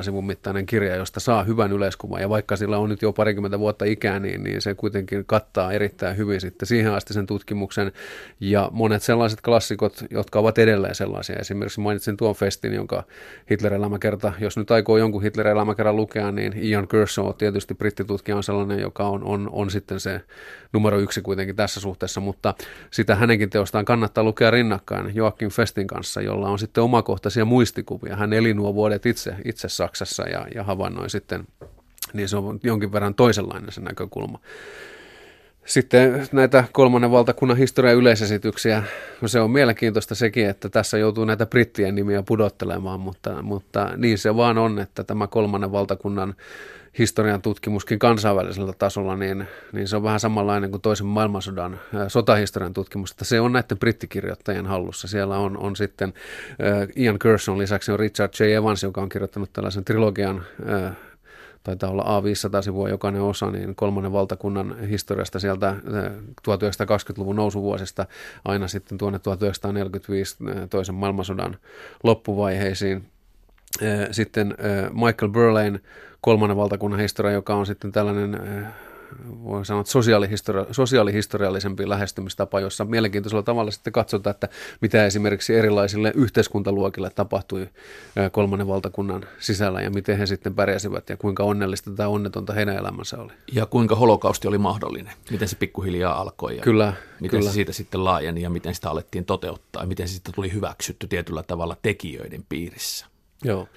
250-300 0.00 0.02
sivun 0.02 0.26
mittainen 0.26 0.66
kirja, 0.66 0.96
josta 0.96 1.20
saa 1.20 1.44
hyvän 1.44 1.72
yleiskuvan. 1.72 2.20
Ja 2.20 2.28
vaikka 2.28 2.56
sillä 2.56 2.78
on 2.78 2.88
nyt 2.88 3.02
jo 3.02 3.12
parikymmentä 3.12 3.58
vuotta 3.58 3.84
ikää, 3.84 4.18
niin, 4.18 4.42
niin 4.42 4.62
se 4.62 4.74
kuitenkin 4.74 5.24
kattaa 5.26 5.72
erittäin 5.72 6.16
hyvin 6.16 6.40
sitten 6.40 6.66
siihen 6.66 6.92
asti 6.92 7.14
sen 7.14 7.26
tutkimuksen. 7.26 7.92
Ja 8.40 8.68
monet 8.72 9.02
sellaiset 9.02 9.40
klassikot, 9.40 10.04
jotka 10.10 10.38
ovat 10.38 10.58
edelleen 10.58 10.94
sellaisia. 10.94 11.36
Esimerkiksi 11.36 11.80
mainitsin 11.80 12.16
tuon 12.16 12.34
festin, 12.34 12.74
jonka 12.78 13.04
Hitler-elämäkerta, 13.50 14.32
jos 14.40 14.56
nyt 14.56 14.70
aikoo 14.70 14.96
jonkun 14.96 15.22
Hitler-elämäkerran 15.22 15.96
lukea, 15.96 16.32
niin 16.32 16.52
Ian 16.56 16.88
Kershaw, 16.88 17.30
tietysti 17.38 17.74
brittitutkija, 17.74 18.36
on 18.36 18.42
sellainen, 18.42 18.80
joka 18.80 19.08
on, 19.08 19.24
on, 19.24 19.48
on 19.52 19.70
sitten 19.70 20.00
se 20.00 20.20
numero 20.72 20.98
yksi 20.98 21.22
kuitenkin 21.22 21.56
tässä 21.56 21.80
suhteessa, 21.80 22.20
mutta 22.20 22.54
sitä 22.90 23.14
hänenkin 23.14 23.50
teostaan 23.50 23.84
kannattaa 23.84 24.24
lukea 24.24 24.50
rinnakkain 24.50 25.14
Joakim 25.14 25.50
Festin 25.50 25.86
kanssa, 25.86 26.20
jolla 26.20 26.48
on 26.48 26.58
sitten 26.58 26.84
omakohtaisia 26.84 27.44
muistikuvia. 27.44 28.16
Hän 28.16 28.32
eli 28.32 28.54
nuo 28.54 28.74
vuodet 28.74 29.06
itse, 29.06 29.34
itse 29.44 29.68
Saksassa 29.68 30.22
ja, 30.22 30.46
ja 30.54 30.64
havainnoi 30.64 31.10
sitten, 31.10 31.46
niin 32.12 32.28
se 32.28 32.36
on 32.36 32.60
jonkin 32.62 32.92
verran 32.92 33.14
toisenlainen 33.14 33.72
se 33.72 33.80
näkökulma. 33.80 34.38
Sitten 35.68 36.28
näitä 36.32 36.64
kolmannen 36.72 37.10
valtakunnan 37.10 37.56
historian 37.56 37.96
yleisesityksiä, 37.96 38.82
no 39.20 39.28
se 39.28 39.40
on 39.40 39.50
mielenkiintoista 39.50 40.14
sekin, 40.14 40.48
että 40.48 40.68
tässä 40.68 40.98
joutuu 40.98 41.24
näitä 41.24 41.46
brittien 41.46 41.94
nimiä 41.94 42.22
pudottelemaan, 42.22 43.00
mutta, 43.00 43.42
mutta 43.42 43.90
niin 43.96 44.18
se 44.18 44.36
vaan 44.36 44.58
on, 44.58 44.78
että 44.78 45.04
tämä 45.04 45.26
kolmannen 45.26 45.72
valtakunnan 45.72 46.34
historian 46.98 47.42
tutkimuskin 47.42 47.98
kansainvälisellä 47.98 48.72
tasolla, 48.72 49.16
niin, 49.16 49.46
niin 49.72 49.88
se 49.88 49.96
on 49.96 50.02
vähän 50.02 50.20
samanlainen 50.20 50.70
kuin 50.70 50.82
toisen 50.82 51.06
maailmansodan 51.06 51.80
sotahistorian 52.08 52.74
tutkimus, 52.74 53.10
että 53.10 53.24
se 53.24 53.40
on 53.40 53.52
näiden 53.52 53.78
brittikirjoittajien 53.78 54.66
hallussa. 54.66 55.08
Siellä 55.08 55.38
on, 55.38 55.58
on 55.58 55.76
sitten 55.76 56.14
Ian 56.96 57.16
Gerson 57.20 57.58
lisäksi 57.58 57.92
on 57.92 57.98
Richard 57.98 58.32
J. 58.40 58.54
Evans, 58.54 58.82
joka 58.82 59.00
on 59.00 59.08
kirjoittanut 59.08 59.52
tällaisen 59.52 59.84
trilogian 59.84 60.44
taitaa 61.64 61.90
olla 61.90 62.02
A500 62.02 62.62
sivua 62.62 62.88
jokainen 62.88 63.22
osa, 63.22 63.50
niin 63.50 63.74
kolmannen 63.74 64.12
valtakunnan 64.12 64.80
historiasta 64.80 65.38
sieltä 65.40 65.76
1920-luvun 66.48 67.36
nousuvuosista 67.36 68.06
aina 68.44 68.68
sitten 68.68 68.98
tuonne 68.98 69.18
1945 69.18 70.36
toisen 70.70 70.94
maailmansodan 70.94 71.56
loppuvaiheisiin. 72.02 73.10
Sitten 74.10 74.54
Michael 74.92 75.32
Burlein 75.32 75.82
kolmannen 76.20 76.56
valtakunnan 76.56 77.00
historia, 77.00 77.32
joka 77.32 77.54
on 77.54 77.66
sitten 77.66 77.92
tällainen 77.92 78.40
voi 79.44 79.66
sanoa, 79.66 79.80
että 79.80 79.92
sosiaalihistori- 79.92 80.74
sosiaalihistoriallisempi 80.74 81.88
lähestymistapa, 81.88 82.60
jossa 82.60 82.84
mielenkiintoisella 82.84 83.42
tavalla 83.42 83.70
sitten 83.70 83.92
katsotaan, 83.92 84.34
että 84.34 84.48
mitä 84.80 85.06
esimerkiksi 85.06 85.54
erilaisille 85.54 86.12
yhteiskuntaluokille 86.14 87.10
tapahtui 87.10 87.68
kolmannen 88.32 88.68
valtakunnan 88.68 89.24
sisällä 89.38 89.80
ja 89.80 89.90
miten 89.90 90.18
he 90.18 90.26
sitten 90.26 90.54
pärjäsivät 90.54 91.08
ja 91.08 91.16
kuinka 91.16 91.42
onnellista 91.42 91.90
tai 91.90 92.06
onnetonta 92.06 92.52
heidän 92.52 92.76
elämänsä 92.76 93.18
oli. 93.18 93.32
Ja 93.52 93.66
kuinka 93.66 93.96
holokausti 93.96 94.48
oli 94.48 94.58
mahdollinen, 94.58 95.12
miten 95.30 95.48
se 95.48 95.56
pikkuhiljaa 95.56 96.20
alkoi 96.20 96.56
ja 96.56 96.62
kyllä, 96.62 96.92
miten 97.20 97.40
kyllä. 97.40 97.50
se 97.50 97.54
siitä 97.54 97.72
sitten 97.72 98.04
laajeni 98.04 98.42
ja 98.42 98.50
miten 98.50 98.74
sitä 98.74 98.90
alettiin 98.90 99.24
toteuttaa 99.24 99.82
ja 99.82 99.86
miten 99.86 100.08
se 100.08 100.14
sitten 100.14 100.34
tuli 100.34 100.52
hyväksytty 100.52 101.06
tietyllä 101.06 101.42
tavalla 101.42 101.76
tekijöiden 101.82 102.44
piirissä. 102.48 103.06
Joo. 103.44 103.68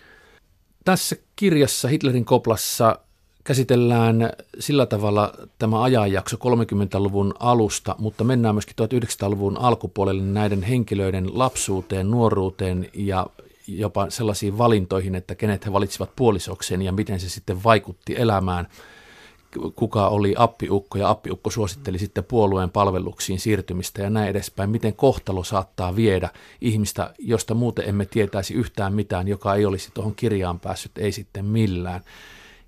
Tässä 0.86 1.16
kirjassa 1.36 1.88
Hitlerin 1.88 2.26
koplassa 2.26 3.00
käsitellään 3.44 4.30
sillä 4.60 4.86
tavalla 4.86 5.34
tämä 5.60 5.84
ajanjakso 5.84 6.38
30-luvun 6.38 7.34
alusta, 7.40 7.96
mutta 8.00 8.24
mennään 8.24 8.56
myöskin 8.56 8.76
1900-luvun 8.82 9.58
alkupuolelle 9.58 10.24
näiden 10.24 10.64
henkilöiden 10.64 11.40
lapsuuteen, 11.40 12.12
nuoruuteen 12.12 12.90
ja 12.94 13.28
jopa 13.68 14.10
sellaisiin 14.10 14.58
valintoihin, 14.58 15.16
että 15.16 15.36
kenet 15.36 15.66
he 15.66 15.74
valitsivat 15.74 16.16
puolisokseen 16.16 16.82
ja 16.82 16.92
miten 16.92 17.20
se 17.20 17.30
sitten 17.30 17.64
vaikutti 17.64 18.16
elämään. 18.18 18.68
Kuka 19.76 20.08
oli 20.08 20.34
appiukko 20.38 20.98
ja 20.98 21.10
appiukko 21.10 21.50
suositteli 21.50 22.00
sitten 22.00 22.24
puolueen 22.24 22.70
palveluksiin 22.70 23.40
siirtymistä 23.40 24.02
ja 24.02 24.10
näin 24.10 24.30
edespäin. 24.30 24.70
Miten 24.70 24.96
kohtalo 24.96 25.44
saattaa 25.44 25.96
viedä 25.96 26.30
ihmistä, 26.62 27.14
josta 27.20 27.54
muuten 27.54 27.90
emme 27.90 28.06
tietäisi 28.06 28.54
yhtään 28.54 28.94
mitään, 28.94 29.28
joka 29.28 29.56
ei 29.56 29.66
olisi 29.66 29.92
tuohon 29.94 30.16
kirjaan 30.16 30.60
päässyt, 30.60 30.98
ei 30.98 31.12
sitten 31.12 31.46
millään. 31.46 32.02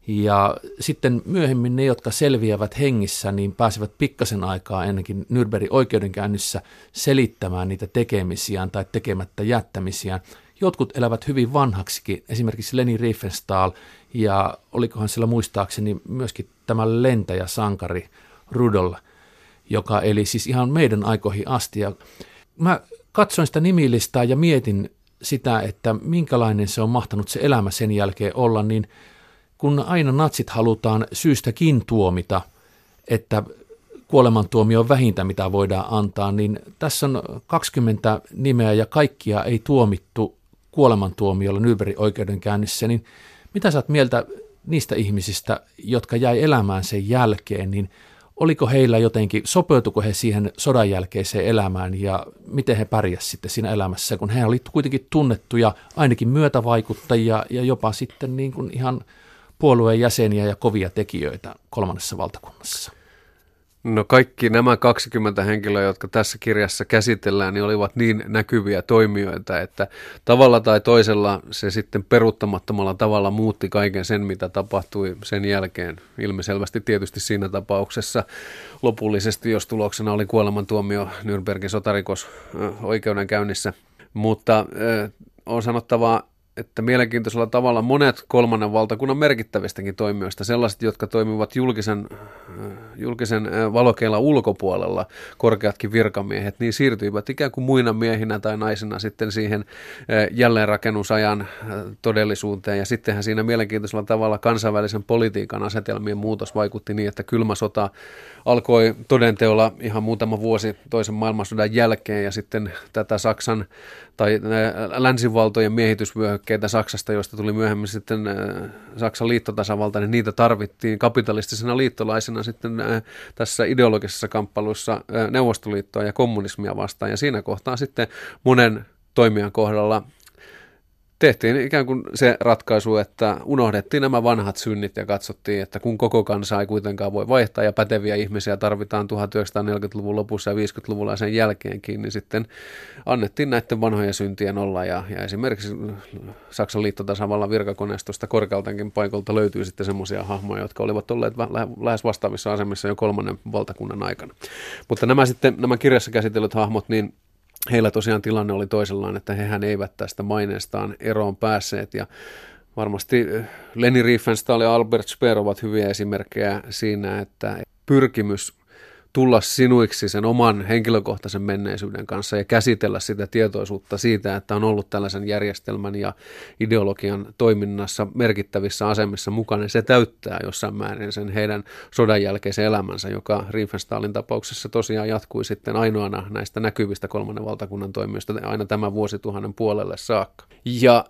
Ja 0.08 0.58
sitten 0.80 1.22
myöhemmin 1.26 1.76
ne, 1.76 1.86
jotka 1.86 2.12
selviävät 2.12 2.80
hengissä, 2.80 3.32
niin 3.32 3.52
pääsevät 3.56 3.92
pikkasen 3.98 4.44
aikaa 4.44 4.86
ennenkin 4.86 5.26
Nürnbergin 5.30 5.68
oikeudenkäynnissä 5.70 6.62
selittämään 6.92 7.68
niitä 7.68 7.88
tekemisiään 7.88 8.72
tai 8.72 8.86
tekemättä 8.92 9.44
jättämisiään. 9.44 10.20
Jotkut 10.62 10.98
elävät 10.98 11.28
hyvin 11.28 11.54
vanhaksikin, 11.54 12.24
esimerkiksi 12.30 12.78
Leni 12.78 12.98
Riefenstahl 12.98 13.72
ja 14.14 14.58
olikohan 14.72 15.10
sillä 15.10 15.28
muistaakseni 15.28 15.98
myöskin 16.08 16.50
tämä 16.68 17.02
lentäjä 17.02 17.48
sankari 17.48 18.10
Rudol, 18.52 18.94
joka 19.70 20.02
eli 20.02 20.26
siis 20.26 20.48
ihan 20.48 20.70
meidän 20.70 21.06
aikoihin 21.06 21.48
asti. 21.48 21.80
Ja 21.80 21.92
mä 22.58 22.82
katsoin 23.12 23.46
sitä 23.46 23.60
nimilistaa 23.60 24.24
ja 24.24 24.36
mietin 24.36 24.92
sitä, 25.22 25.62
että 25.62 25.94
minkälainen 26.02 26.68
se 26.68 26.82
on 26.82 26.90
mahtanut 26.90 27.28
se 27.28 27.40
elämä 27.44 27.72
sen 27.72 27.92
jälkeen 27.92 28.36
olla, 28.36 28.64
niin– 28.64 28.88
kun 29.64 29.80
aina 29.80 30.12
natsit 30.12 30.50
halutaan 30.50 31.08
syystäkin 31.14 31.84
tuomita, 31.88 32.42
että 33.08 33.44
kuolemantuomio 34.08 34.80
on 34.80 34.90
vähintä, 34.90 35.24
mitä 35.24 35.52
voidaan 35.52 35.86
antaa, 35.90 36.32
niin 36.32 36.60
tässä 36.80 37.06
on 37.06 37.22
20 37.48 38.22
nimeä 38.34 38.74
ja 38.74 38.86
kaikkia 38.86 39.44
ei 39.44 39.62
tuomittu 39.64 40.36
kuolemantuomiolla 40.72 41.60
Nürnbergin 41.60 41.94
oikeudenkäynnissä, 41.98 42.88
niin 42.88 43.06
mitä 43.54 43.72
sä 43.72 43.78
oot 43.78 43.90
mieltä 43.90 44.26
niistä 44.68 44.96
ihmisistä, 44.96 45.62
jotka 45.78 46.16
jäi 46.16 46.44
elämään 46.44 46.84
sen 46.84 47.10
jälkeen, 47.10 47.72
niin 47.72 47.90
oliko 48.36 48.68
heillä 48.68 48.98
jotenkin, 48.98 49.42
sopeutuko 49.46 50.02
he 50.02 50.14
siihen 50.14 50.52
sodan 50.58 50.90
jälkeiseen 50.90 51.46
elämään 51.46 52.02
ja 52.02 52.26
miten 52.48 52.78
he 52.78 52.86
pärjäsivät 52.86 53.32
sitten 53.32 53.52
siinä 53.52 53.72
elämässä, 53.72 54.18
kun 54.18 54.30
he 54.30 54.46
olivat 54.46 54.70
kuitenkin 54.72 55.08
tunnettuja 55.10 55.76
ainakin 55.96 56.30
myötävaikuttajia 56.30 57.46
ja 57.50 57.64
jopa 57.64 57.92
sitten 57.92 58.38
niin 58.38 58.52
kuin 58.52 58.70
ihan– 58.74 59.02
puolueen 59.60 60.00
jäseniä 60.00 60.46
ja 60.46 60.56
kovia 60.56 60.90
tekijöitä 60.90 61.56
kolmannessa 61.70 62.18
valtakunnassa? 62.18 62.92
No 63.84 64.04
kaikki 64.04 64.50
nämä 64.50 64.78
20 64.78 65.44
henkilöä, 65.44 65.82
jotka 65.82 66.08
tässä 66.08 66.38
kirjassa 66.40 66.86
käsitellään, 66.86 67.54
niin 67.54 67.64
olivat 67.64 67.96
niin 67.96 68.24
näkyviä 68.28 68.82
toimijoita, 68.82 69.62
että 69.62 69.88
tavalla 70.26 70.60
tai 70.60 70.82
toisella 70.82 71.42
se 71.52 71.72
sitten 71.72 72.04
peruuttamattomalla 72.04 72.94
tavalla 72.94 73.32
muutti 73.32 73.70
kaiken 73.70 74.06
sen, 74.06 74.22
mitä 74.22 74.50
tapahtui 74.50 75.18
sen 75.24 75.46
jälkeen. 75.46 75.98
Ilmiselvästi 76.18 76.82
tietysti 76.82 77.20
siinä 77.20 77.50
tapauksessa 77.50 78.24
lopullisesti, 78.82 79.52
jos 79.52 79.68
tuloksena 79.68 80.14
oli 80.14 80.26
kuolemantuomio 80.26 81.08
Nürnbergin 81.24 81.70
sotarikos 81.70 82.28
oikeudenkäynnissä. 82.84 83.74
Mutta 84.14 84.66
on 85.46 85.64
sanottava 85.64 86.24
että 86.58 86.82
mielenkiintoisella 86.82 87.48
tavalla 87.48 87.82
monet 87.82 88.24
kolmannen 88.28 88.74
valtakunnan 88.74 89.18
merkittävistäkin 89.18 89.96
toimijoista, 89.96 90.44
sellaiset, 90.44 90.82
jotka 90.82 91.08
toimivat 91.08 91.56
julkisen, 91.56 92.08
äh, 92.12 92.68
julkisen 92.96 93.46
äh, 93.46 93.74
valokeilla 93.74 94.20
ulkopuolella, 94.20 95.06
korkeatkin 95.38 95.92
virkamiehet, 95.92 96.56
niin 96.60 96.74
siirtyivät 96.74 97.30
ikään 97.30 97.52
kuin 97.52 97.66
muina 97.66 97.94
miehinä 97.94 98.40
tai 98.40 98.58
naisina 98.58 99.00
sitten 99.00 99.32
siihen 99.32 99.66
äh, 100.00 100.28
jälleenrakennusajan 100.32 101.48
todellisuuteen. 102.02 102.78
Ja 102.78 102.86
sittenhän 102.86 103.24
siinä 103.24 103.44
mielenkiintoisella 103.44 104.04
tavalla 104.04 104.38
kansainvälisen 104.38 105.04
politiikan 105.04 105.64
asetelmien 105.64 106.18
muutos 106.18 106.56
vaikutti 106.56 106.94
niin, 106.94 107.08
että 107.08 107.24
kylmä 107.24 107.56
sota 107.56 107.90
alkoi 108.46 108.96
todenteolla 109.08 109.74
ihan 109.80 110.04
muutama 110.04 110.42
vuosi 110.42 110.76
toisen 110.90 111.16
maailmansodan 111.16 111.74
jälkeen 111.74 112.24
ja 112.24 112.32
sitten 112.32 112.74
tätä 112.94 113.18
Saksan 113.18 113.66
tai 114.18 114.40
länsivaltojen 114.98 115.72
miehitysvyöhykkeitä 115.72 116.68
Saksasta, 116.68 117.14
joista 117.14 117.38
tuli 117.38 117.54
myöhemmin 117.54 117.88
sitten 117.88 118.20
Saksan 118.98 119.28
liittotasavalta, 119.28 120.00
niin 120.00 120.12
niitä 120.12 120.32
tarvittiin 120.32 121.00
kapitalistisena 121.00 121.78
liittolaisena 121.78 122.44
sitten 122.44 122.84
tässä 123.36 123.66
ideologisessa 123.66 124.28
kamppailussa 124.28 125.02
Neuvostoliittoa 125.32 126.04
ja 126.04 126.14
kommunismia 126.14 126.76
vastaan. 126.76 127.12
Ja 127.12 127.18
siinä 127.18 127.42
kohtaa 127.42 127.78
sitten 127.78 128.08
monen 128.44 128.86
toimijan 129.14 129.52
kohdalla 129.52 130.04
tehtiin 131.28 131.62
ikään 131.62 131.86
kuin 131.86 132.04
se 132.14 132.38
ratkaisu, 132.40 132.98
että 132.98 133.38
unohdettiin 133.46 134.02
nämä 134.02 134.24
vanhat 134.24 134.58
synnit 134.58 134.98
ja 134.98 135.06
katsottiin, 135.06 135.62
että 135.62 135.80
kun 135.80 135.98
koko 135.98 136.24
kansa 136.24 136.60
ei 136.60 136.66
kuitenkaan 136.66 137.14
voi 137.14 137.28
vaihtaa 137.28 137.64
ja 137.64 137.74
päteviä 137.74 138.16
ihmisiä 138.16 138.58
tarvitaan 138.58 139.08
1940-luvun 139.14 140.16
lopussa 140.16 140.52
ja 140.52 140.56
50-luvulla 140.56 141.12
ja 141.12 141.18
sen 141.18 141.34
jälkeenkin, 141.34 142.02
niin 142.02 142.12
sitten 142.12 142.48
annettiin 143.06 143.50
näiden 143.50 143.82
vanhojen 143.82 144.14
syntien 144.14 144.58
olla 144.58 144.86
ja, 144.86 145.04
ja 145.10 145.24
esimerkiksi 145.24 145.76
Saksan 146.50 146.84
liittotasavallan 146.84 147.50
virkakoneistosta 147.50 148.28
korkealtakin 148.28 148.92
paikalta 148.92 149.36
löytyy 149.36 149.66
sitten 149.66 149.86
semmoisia 149.86 150.24
hahmoja, 150.24 150.62
jotka 150.62 150.84
olivat 150.84 151.12
olleet 151.12 151.34
lähes 151.82 152.04
vastaavissa 152.04 152.54
asemissa 152.54 152.88
jo 152.88 152.96
kolmannen 152.96 153.40
valtakunnan 153.52 154.04
aikana. 154.04 154.34
Mutta 154.90 155.06
nämä 155.06 155.26
sitten, 155.26 155.56
nämä 155.58 155.78
kirjassa 155.78 156.12
käsitellyt 156.12 156.54
hahmot, 156.54 156.90
niin 156.90 157.14
heillä 157.72 157.92
tosiaan 157.92 158.22
tilanne 158.22 158.54
oli 158.54 158.68
toisellaan, 158.68 159.18
että 159.18 159.34
hehän 159.34 159.64
eivät 159.64 159.98
tästä 159.98 160.24
maineestaan 160.24 160.96
eroon 161.00 161.36
päässeet. 161.36 161.94
Ja 161.94 162.08
varmasti 162.76 163.20
eh, 163.22 163.46
Leni 163.76 164.04
Riefenstahl 164.04 164.62
ja 164.62 164.76
Albert 164.76 165.08
Speer 165.08 165.38
ovat 165.38 165.62
hyviä 165.64 165.88
esimerkkejä 165.88 166.62
siinä, 166.70 167.20
että 167.20 167.58
pyrkimys 167.86 168.54
tulla 169.14 169.42
sinuiksi 169.42 170.10
sen 170.10 170.26
oman 170.26 170.66
henkilökohtaisen 170.66 171.42
menneisyyden 171.42 172.06
kanssa 172.06 172.38
ja 172.38 172.44
käsitellä 172.44 173.00
sitä 173.00 173.28
tietoisuutta 173.28 173.98
siitä, 173.98 174.36
että 174.36 174.56
on 174.56 174.64
ollut 174.64 174.90
tällaisen 174.90 175.28
järjestelmän 175.28 175.96
ja 175.96 176.14
ideologian 176.60 177.34
toiminnassa 177.38 178.08
merkittävissä 178.16 178.88
asemissa 178.88 179.32
mukana. 179.32 179.68
Se 179.68 179.82
täyttää 179.82 180.40
jossain 180.44 180.76
määrin 180.76 181.12
sen 181.12 181.30
heidän 181.30 181.64
sodan 181.92 182.22
jälkeisen 182.22 182.66
elämänsä, 182.66 183.10
joka 183.10 183.46
Riefenstahlin 183.50 184.14
tapauksessa 184.14 184.70
tosiaan 184.70 185.10
jatkui 185.10 185.46
sitten 185.46 185.76
ainoana 185.76 186.28
näistä 186.30 186.60
näkyvistä 186.60 187.08
kolmannen 187.08 187.46
valtakunnan 187.46 187.94
toimijoista 187.94 188.34
aina 188.44 188.66
tämän 188.66 188.94
vuosituhannen 188.94 189.54
puolelle 189.54 189.98
saakka. 189.98 190.46
Ja 190.66 191.06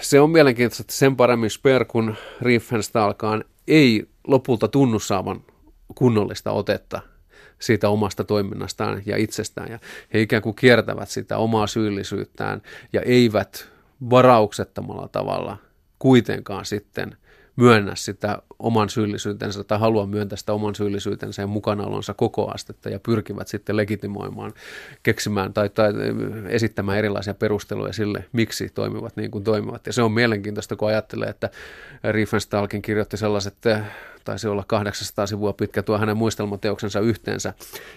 se 0.00 0.20
on 0.20 0.30
mielenkiintoista, 0.30 0.82
että 0.82 0.92
sen 0.92 1.16
paremmin 1.16 1.50
Speer 1.50 1.84
kuin 1.84 2.16
Riefenstahlkaan 2.40 3.44
ei 3.68 4.08
lopulta 4.26 4.68
tunnu 4.68 4.98
saavan 4.98 5.42
kunnollista 5.94 6.52
otetta 6.52 7.00
siitä 7.58 7.88
omasta 7.88 8.24
toiminnastaan 8.24 9.02
ja 9.06 9.16
itsestään. 9.16 9.70
Ja 9.70 9.78
he 10.14 10.20
ikään 10.20 10.42
kuin 10.42 10.56
kiertävät 10.56 11.08
sitä 11.08 11.38
omaa 11.38 11.66
syyllisyyttään 11.66 12.62
ja 12.92 13.02
eivät 13.02 13.68
varauksettomalla 14.10 15.08
tavalla 15.08 15.56
kuitenkaan 15.98 16.64
sitten 16.64 17.16
myönnä 17.56 17.94
sitä 17.94 18.42
oman 18.58 18.88
syyllisyytensä 18.88 19.64
tai 19.64 19.78
halua 19.78 20.06
myöntää 20.06 20.36
sitä 20.36 20.52
oman 20.52 20.74
syyllisyytensä 20.74 21.42
ja 21.42 21.46
mukanaolonsa 21.46 22.14
koko 22.14 22.50
astetta 22.50 22.88
ja 22.88 23.00
pyrkivät 23.00 23.48
sitten 23.48 23.76
legitimoimaan, 23.76 24.52
keksimään 25.02 25.52
tai, 25.52 25.68
tai 25.68 25.92
esittämään 26.48 26.98
erilaisia 26.98 27.34
perusteluja 27.34 27.92
sille, 27.92 28.24
miksi 28.32 28.68
toimivat 28.74 29.16
niin 29.16 29.30
kuin 29.30 29.44
toimivat. 29.44 29.86
Ja 29.86 29.92
se 29.92 30.02
on 30.02 30.12
mielenkiintoista, 30.12 30.76
kun 30.76 30.88
ajattelee, 30.88 31.28
että 31.28 31.50
Riefenstahlkin 32.12 32.82
kirjoitti 32.82 33.16
sellaiset 33.16 33.54
taisi 34.26 34.48
olla 34.48 34.64
800 34.66 35.26
sivua 35.26 35.52
pitkä 35.52 35.82
tuo 35.82 35.98
hänen 35.98 36.16
muistelmateoksensa 36.16 37.00
yhteensä, 37.00 37.54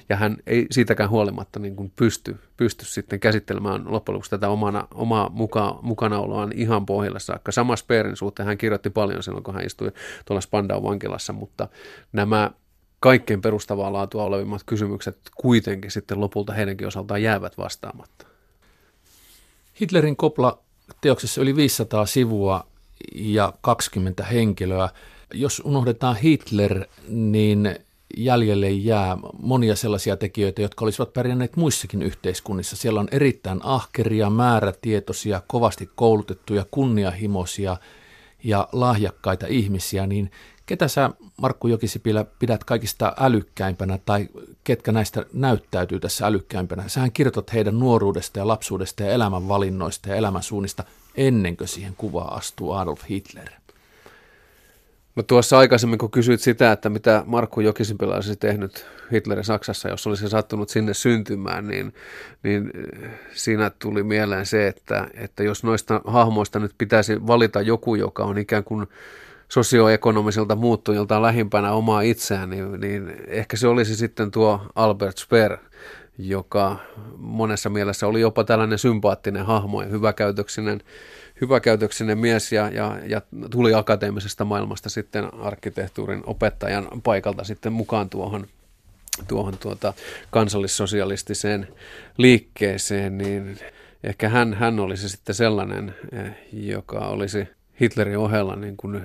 ja 0.10 0.15
hän 0.15 0.38
ei 0.48 0.67
siitäkään 0.72 1.10
huolimatta 1.10 1.60
niin 1.60 1.76
kuin 1.76 1.91
pysty, 1.95 2.38
pysty 2.58 2.86
sitten 2.86 3.19
käsittelemään 3.19 3.84
loppujen 3.88 4.13
lopuksi 4.13 4.30
tätä 4.30 4.50
omana, 4.50 4.88
omaa 4.93 5.30
muka, 5.30 5.80
mukanaoloaan 5.82 6.52
ihan 6.56 6.86
pohjalle 6.86 7.19
saakka. 7.19 7.52
Sama 7.52 7.76
Speerin 7.76 8.15
suhteen 8.15 8.48
hän 8.48 8.58
kirjoitti 8.58 8.89
paljon 8.89 9.24
silloin, 9.24 9.43
kun 9.43 9.54
hän 9.54 9.65
istui 9.65 9.91
tuolla 10.26 10.41
Spandau 10.49 10.83
vankilassa, 10.83 11.33
mutta 11.33 11.67
nämä 12.13 12.51
kaikkein 12.99 13.41
perustavaa 13.41 13.93
laatua 13.93 14.23
olevimmat 14.23 14.62
kysymykset 14.65 15.17
kuitenkin 15.41 15.91
sitten 15.91 16.19
lopulta 16.19 16.53
heidänkin 16.53 16.88
osaltaan 16.88 17.23
jäävät 17.23 17.57
vastaamatta. 17.57 18.25
Hitlerin 19.81 20.15
kopla 20.15 20.59
teoksessa 21.01 21.41
yli 21.41 21.55
500 21.55 22.05
sivua 22.05 22.67
ja 23.15 23.53
20 23.62 24.23
henkilöä. 24.23 24.89
Jos 25.33 25.62
unohdetaan 25.65 26.15
Hitler, 26.15 26.85
niin 27.07 27.75
jäljelle 28.17 28.69
jää 28.69 29.17
monia 29.39 29.75
sellaisia 29.75 30.17
tekijöitä, 30.17 30.62
jotka 30.62 30.85
olisivat 30.85 31.13
pärjänneet 31.13 31.55
muissakin 31.55 32.01
yhteiskunnissa. 32.01 32.75
Siellä 32.75 32.99
on 32.99 33.07
erittäin 33.12 33.59
ahkeria, 33.63 34.29
määrätietoisia, 34.29 35.41
kovasti 35.47 35.89
koulutettuja, 35.95 36.65
kunnianhimoisia 36.71 37.77
ja 38.43 38.67
lahjakkaita 38.71 39.47
ihmisiä, 39.47 40.08
niin 40.08 40.32
ketä 40.65 40.88
sä 40.88 41.10
Markku 41.38 41.67
Jokisipilä 41.67 42.25
pidät 42.39 42.63
kaikista 42.63 43.13
älykkäimpänä 43.19 43.99
tai 44.06 44.30
ketkä 44.63 44.91
näistä 44.91 45.25
näyttäytyy 45.34 45.99
tässä 45.99 46.28
älykkäimpänä? 46.28 46.84
Sähän 46.88 47.12
kirjoitat 47.12 47.54
heidän 47.54 47.80
nuoruudesta 47.80 48.39
ja 48.39 48.47
lapsuudesta 48.47 49.04
ja 49.04 49.12
elämänvalinnoista 49.12 50.10
ja 50.10 50.15
elämänsuunnista 50.15 50.84
ennen 51.15 51.58
kuin 51.58 51.67
siihen 51.67 51.95
kuvaan 51.97 52.38
astuu 52.38 52.71
Adolf 52.71 53.02
Hitler. 53.10 53.59
No 55.19 55.23
tuossa 55.23 55.58
aikaisemmin, 55.58 55.99
kun 55.99 56.12
kysyit 56.12 56.41
sitä, 56.41 56.71
että 56.71 56.89
mitä 56.89 57.23
Markku 57.25 57.62
Jokisipilä 57.62 58.15
olisi 58.15 58.36
tehnyt 58.36 58.86
Hitlerin 59.12 59.43
Saksassa, 59.43 59.89
jos 59.89 60.08
olisi 60.08 60.29
sattunut 60.29 60.69
sinne 60.69 60.93
syntymään, 60.93 61.67
niin, 61.67 61.93
niin 62.43 62.71
eh, 63.03 63.10
siinä 63.34 63.71
tuli 63.79 64.03
mieleen 64.03 64.45
se, 64.45 64.67
että, 64.67 65.08
että 65.13 65.43
jos 65.43 65.63
noista 65.63 66.01
hahmoista 66.05 66.60
nyt 66.60 66.71
pitäisi 66.77 67.27
valita 67.27 67.62
joku, 67.62 67.95
joka 67.95 68.23
on 68.23 68.38
ikään 68.38 68.63
kuin 68.63 68.88
sosioekonomisilta 69.49 70.55
muuttujilta 70.55 71.21
lähimpänä 71.21 71.71
omaa 71.71 72.01
itseään, 72.01 72.49
niin, 72.49 72.82
niin 72.82 73.13
ehkä 73.27 73.58
se 73.58 73.67
olisi 73.67 73.95
sitten 73.95 74.32
tuo 74.32 74.62
Albert 74.75 75.17
Speer, 75.17 75.58
joka 76.21 76.79
monessa 77.17 77.69
mielessä 77.69 78.08
oli 78.08 78.21
jopa 78.21 78.43
tällainen 78.43 78.79
sympaattinen 78.79 79.45
hahmo 79.45 79.82
ja 79.82 79.88
hyväkäytöksinen 79.88 80.82
hyväkäytöksinen 81.41 82.17
mies 82.17 82.51
ja, 82.51 82.69
ja, 82.69 82.99
ja 83.08 83.21
tuli 83.51 83.73
akateemisesta 83.73 84.45
maailmasta 84.45 84.89
sitten 84.89 85.34
arkkitehtuurin 85.34 86.23
opettajan 86.25 86.88
paikalta 87.03 87.43
sitten 87.43 87.73
mukaan 87.73 88.10
tuohon, 88.10 88.47
tuohon 89.27 89.58
tuota 89.58 89.93
kansallissosialistiseen 90.29 91.67
liikkeeseen, 92.17 93.17
niin 93.17 93.60
ehkä 94.03 94.29
hän, 94.29 94.53
hän 94.53 94.79
olisi 94.79 95.10
sitten 95.10 95.36
sellainen, 95.36 95.95
eh, 96.12 96.32
joka 96.53 96.99
olisi 96.99 97.47
Hitlerin 97.82 98.17
ohella 98.17 98.55
niin 98.55 98.77
kuin 98.77 99.01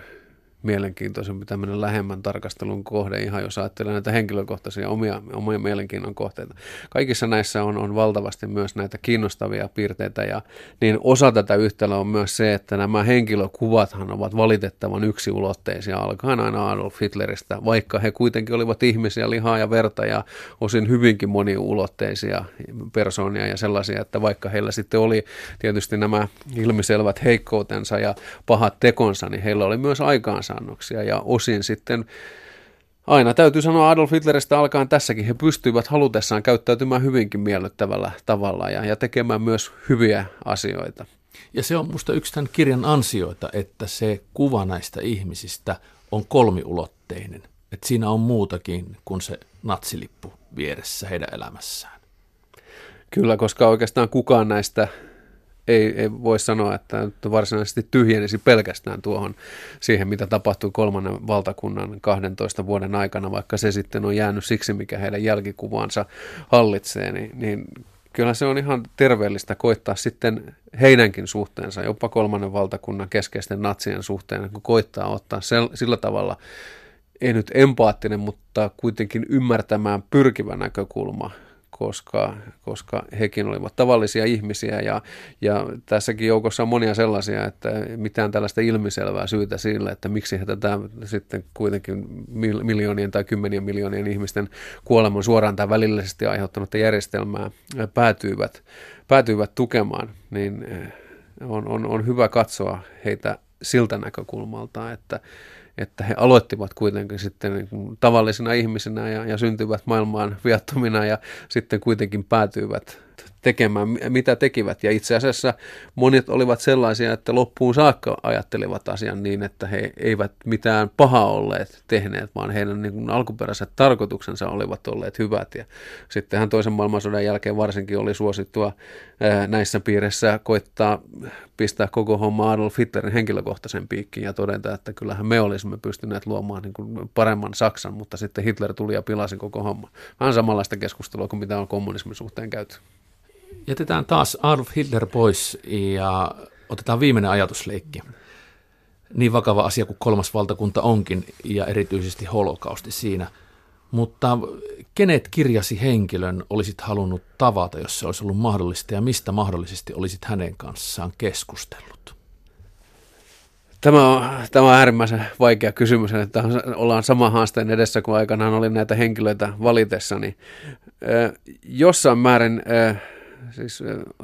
mielenkiintoisempi 0.65 1.47
tämmöinen 1.47 1.81
lähemmän 1.81 2.23
tarkastelun 2.23 2.85
kohde, 2.85 3.23
ihan 3.23 3.43
jos 3.43 3.59
ajattelee 3.59 3.93
näitä 3.93 4.11
henkilökohtaisia 4.11 4.89
omia, 4.89 5.23
omia 5.33 5.59
mielenkiinnon 5.59 6.15
kohteita. 6.15 6.55
Kaikissa 6.91 7.27
näissä 7.27 7.65
on, 7.65 7.79
on 7.79 7.95
valtavasti 7.95 8.47
myös 8.47 8.77
näitä 8.77 8.99
kiinnostavia 9.03 9.69
piirteitä 9.69 10.23
ja 10.23 10.43
niin 10.81 10.99
osa 11.01 11.33
tätä 11.33 11.55
yhtälöä 11.55 11.99
on 11.99 12.07
myös 12.07 12.37
se, 12.37 12.55
että 12.55 12.77
nämä 12.77 13.03
henkilökuvathan 13.03 14.11
ovat 14.11 14.37
valitettavan 14.37 15.05
yksiulotteisia 15.05 15.99
alkaen 15.99 16.41
aina 16.41 16.71
Adolf 16.71 17.01
Hitleristä, 17.01 17.59
vaikka 17.65 17.99
he 17.99 18.11
kuitenkin 18.11 18.55
olivat 18.55 18.83
ihmisiä, 18.83 19.31
lihaa 19.31 19.59
ja 19.59 19.71
verta 19.71 20.07
ja 20.07 20.25
osin 20.61 20.89
hyvinkin 20.89 21.29
moniulotteisia 21.29 22.45
persoonia 22.93 23.47
ja 23.47 23.57
sellaisia, 23.57 24.01
että 24.01 24.23
vaikka 24.23 24.49
heillä 24.49 24.73
sitten 24.73 25.01
oli 25.01 25.25
tietysti 25.59 25.97
nämä 25.97 26.29
ilmiselvät 26.57 27.25
heikkoutensa 27.25 27.99
ja 27.99 28.15
pahat 28.47 28.81
tekonsa, 28.81 29.29
niin 29.29 29.43
heillä 29.43 29.65
oli 29.65 29.77
myös 29.77 30.01
aikaansa 30.01 30.54
aikaansaannoksia 30.55 31.03
ja 31.03 31.21
osin 31.21 31.63
sitten 31.63 32.05
Aina 33.07 33.35
täytyy 33.35 33.63
sanoa 33.63 33.91
Adolf 33.91 34.13
Hitleristä 34.13 34.59
alkaen 34.59 34.89
tässäkin, 34.89 35.25
he 35.25 35.35
pystyivät 35.35 35.87
halutessaan 35.87 36.43
käyttäytymään 36.43 37.03
hyvinkin 37.03 37.41
miellyttävällä 37.41 38.11
tavalla 38.27 38.71
ja, 38.71 38.85
ja 38.85 38.97
tekemään 38.97 39.43
myös 39.43 39.73
hyviä 39.89 40.25
asioita. 40.45 41.07
Ja 41.53 41.63
se 41.63 41.77
on 41.77 41.87
minusta 41.87 42.13
yksi 42.13 42.33
tämän 42.33 42.49
kirjan 42.53 42.85
ansioita, 42.85 43.49
että 43.53 43.87
se 43.87 44.21
kuva 44.35 44.65
näistä 44.65 45.01
ihmisistä 45.03 45.77
on 46.13 46.27
kolmiulotteinen. 46.27 47.43
Että 47.73 47.89
siinä 47.89 48.11
on 48.11 48.21
muutakin 48.21 48.97
kuin 49.05 49.21
se 49.21 49.41
natsilippu 49.63 50.33
vieressä 50.57 51.09
heidän 51.09 51.29
elämässään. 51.33 52.01
Kyllä, 53.11 53.37
koska 53.37 53.69
oikeastaan 53.69 54.09
kukaan 54.09 54.49
näistä 54.49 54.89
ei, 55.69 56.01
ei 56.01 56.13
voi 56.13 56.39
sanoa, 56.39 56.75
että 56.75 57.09
varsinaisesti 57.31 57.87
tyhjenisi 57.91 58.39
pelkästään 58.39 59.03
tuohon 59.03 59.35
siihen, 59.81 60.09
mitä 60.09 60.27
tapahtui 60.27 60.71
kolmannen 60.73 61.27
valtakunnan 61.27 62.01
12 62.01 62.67
vuoden 62.67 62.95
aikana, 62.95 63.31
vaikka 63.31 63.57
se 63.57 63.73
sitten 63.73 64.05
on 64.05 64.17
jäänyt 64.17 64.45
siksi, 64.45 64.73
mikä 64.73 64.99
heidän 64.99 65.25
jälkikuvaansa 65.25 66.05
hallitsee, 66.49 67.13
niin, 67.13 67.31
niin 67.35 67.65
kyllä 68.13 68.35
se 68.35 68.47
on 68.47 68.59
ihan 68.59 68.83
terveellistä 68.97 69.55
koittaa 69.55 69.97
sitten 69.97 70.57
heidänkin 70.81 71.27
suhteensa, 71.27 71.83
jopa 71.83 72.09
kolmannen 72.09 72.53
valtakunnan 72.53 73.09
keskeisten 73.09 73.63
natsien 73.63 74.03
suhteen, 74.03 74.51
kun 74.51 74.63
koittaa 74.63 75.09
ottaa 75.09 75.41
sel, 75.41 75.69
sillä 75.75 75.97
tavalla, 75.97 76.37
ei 77.21 77.33
nyt 77.33 77.51
empaattinen, 77.55 78.21
mutta 78.21 78.71
kuitenkin 78.77 79.27
ymmärtämään 79.29 80.03
pyrkivä 80.11 80.57
näkökulma 80.57 81.31
koska, 81.79 82.37
koska 82.63 83.03
hekin 83.21 83.47
olivat 83.47 83.77
tavallisia 83.77 84.25
ihmisiä 84.25 84.81
ja, 84.81 85.03
ja 85.41 85.67
tässäkin 85.87 86.29
joukossa 86.29 86.63
on 86.63 86.69
monia 86.69 86.95
sellaisia, 86.95 87.45
että 87.45 87.71
mitään 87.97 88.31
tällaista 88.31 88.61
ilmiselvää 88.61 89.27
syytä 89.27 89.59
sille, 89.59 89.91
että 89.91 90.09
miksi 90.09 90.41
he 90.41 90.45
tätä 90.47 90.79
sitten 91.05 91.45
kuitenkin 91.55 92.05
miljoonien 92.63 93.11
tai 93.11 93.25
kymmenien 93.25 93.65
miljoonien 93.65 94.07
ihmisten 94.07 94.49
kuoleman 94.85 95.23
suoraan 95.23 95.57
tai 95.57 95.69
välillisesti 95.69 96.27
aiheuttanutta 96.27 96.79
järjestelmää 96.79 97.51
päätyivät, 97.95 98.63
päätyivät 99.09 99.55
tukemaan, 99.55 100.11
niin 100.31 100.67
on, 101.41 101.69
on, 101.69 101.87
on 101.87 102.07
hyvä 102.07 102.29
katsoa 102.29 102.79
heitä 103.05 103.39
siltä 103.63 103.99
näkökulmalta, 103.99 104.93
että, 104.93 105.21
että 105.79 106.05
he 106.05 106.15
aloittivat 106.17 106.75
kuitenkin 106.75 107.19
sitten 107.19 107.55
niin 107.55 107.69
kuin 107.69 107.97
tavallisina 108.01 108.53
ihmisinä 108.53 109.09
ja, 109.09 109.25
ja 109.25 109.39
syntyvät 109.39 109.83
maailmaan 109.87 110.37
viattomina 110.45 111.05
ja 111.05 111.19
sitten 111.49 111.81
kuitenkin 111.81 112.25
päätyivät 112.25 113.04
tekemään, 113.45 113.89
mitä 114.09 114.37
tekivät. 114.37 114.85
Ja 114.85 114.91
itse 114.91 115.17
asiassa 115.17 115.55
monet 115.95 116.29
olivat 116.29 116.61
sellaisia, 116.61 117.13
että 117.13 117.35
loppuun 117.35 117.75
saakka 117.75 118.17
ajattelivat 118.23 118.89
asian 118.89 119.23
niin, 119.23 119.43
että 119.43 119.67
he 119.67 119.93
eivät 119.97 120.33
mitään 120.45 120.91
pahaa 120.97 121.31
olleet 121.31 121.85
tehneet, 121.89 122.31
vaan 122.35 122.51
heidän 122.51 122.83
niin 122.83 122.93
kuin 122.93 123.11
alkuperäiset 123.11 123.71
tarkoituksensa 123.77 124.49
olivat 124.49 124.89
olleet 124.89 125.19
hyvät. 125.19 125.55
Ja 125.55 125.65
sittenhän 126.09 126.49
toisen 126.49 126.73
maailmansodan 126.73 127.25
jälkeen 127.25 127.57
varsinkin 127.57 127.99
oli 127.99 128.15
suosittua 128.15 128.73
näissä 129.49 129.81
piirissä 129.81 130.41
koittaa 130.43 131.03
pistää 131.57 131.89
koko 131.93 132.19
homma 132.19 132.53
Adolf 132.53 132.79
Hitlerin 132.79 133.13
henkilökohtaisen 133.13 133.89
piikkiin 133.89 134.25
ja 134.25 134.33
todeta, 134.33 134.75
että 134.75 134.93
kyllähän 134.93 135.27
me 135.27 135.41
olisimme 135.41 135.79
pystyneet 135.83 136.27
luomaan 136.27 136.63
niin 136.63 136.73
kuin 136.73 137.11
paremman 137.15 137.55
Saksan, 137.55 137.95
mutta 137.95 138.17
sitten 138.17 138.45
Hitler 138.45 138.75
tuli 138.75 138.95
ja 138.95 139.03
pilasi 139.03 139.37
koko 139.37 139.63
homma. 139.63 139.91
Vähän 140.21 140.35
samanlaista 140.35 140.77
keskustelua 140.77 141.29
kuin 141.29 141.41
mitä 141.41 141.59
on 141.59 141.69
kommunismin 141.69 142.15
suhteen 142.15 142.51
käyty. 142.51 142.77
Jätetään 143.67 144.05
taas 144.05 144.37
Adolf 144.43 144.69
Hitler 144.77 145.07
pois 145.07 145.59
ja 145.67 146.35
otetaan 146.69 147.01
viimeinen 147.01 147.31
ajatusleikki. 147.31 148.01
Niin 149.15 149.33
vakava 149.33 149.63
asia 149.63 149.87
kuin 149.87 149.97
kolmas 150.01 150.35
valtakunta 150.35 150.83
onkin 150.83 151.27
ja 151.45 151.67
erityisesti 151.67 152.25
holokausti 152.25 152.91
siinä. 152.91 153.27
Mutta 153.91 154.39
kenet 154.95 155.29
kirjasi 155.31 155.81
henkilön 155.81 156.45
olisit 156.51 156.81
halunnut 156.81 157.23
tavata, 157.39 157.79
jos 157.79 157.99
se 157.99 158.07
olisi 158.07 158.25
ollut 158.25 158.39
mahdollista 158.39 158.95
ja 158.95 159.01
mistä 159.01 159.33
mahdollisesti 159.33 159.95
olisit 159.95 160.25
hänen 160.25 160.57
kanssaan 160.57 161.13
keskustellut? 161.19 162.15
Tämä 163.81 164.09
on, 164.09 164.31
tämä 164.53 164.67
on 164.67 164.75
äärimmäisen 164.75 165.27
vaikea 165.41 165.73
kysymys, 165.73 166.13
että 166.13 166.45
ollaan 166.77 167.03
sama 167.03 167.31
haasteen 167.31 167.71
edessä 167.71 168.03
kuin 168.03 168.17
aikanaan 168.17 168.55
oli 168.55 168.71
näitä 168.71 168.95
henkilöitä 168.95 169.53
valitessani. 169.63 170.37
Jossain 171.63 172.19
määrin 172.19 172.63
siis 173.51 173.83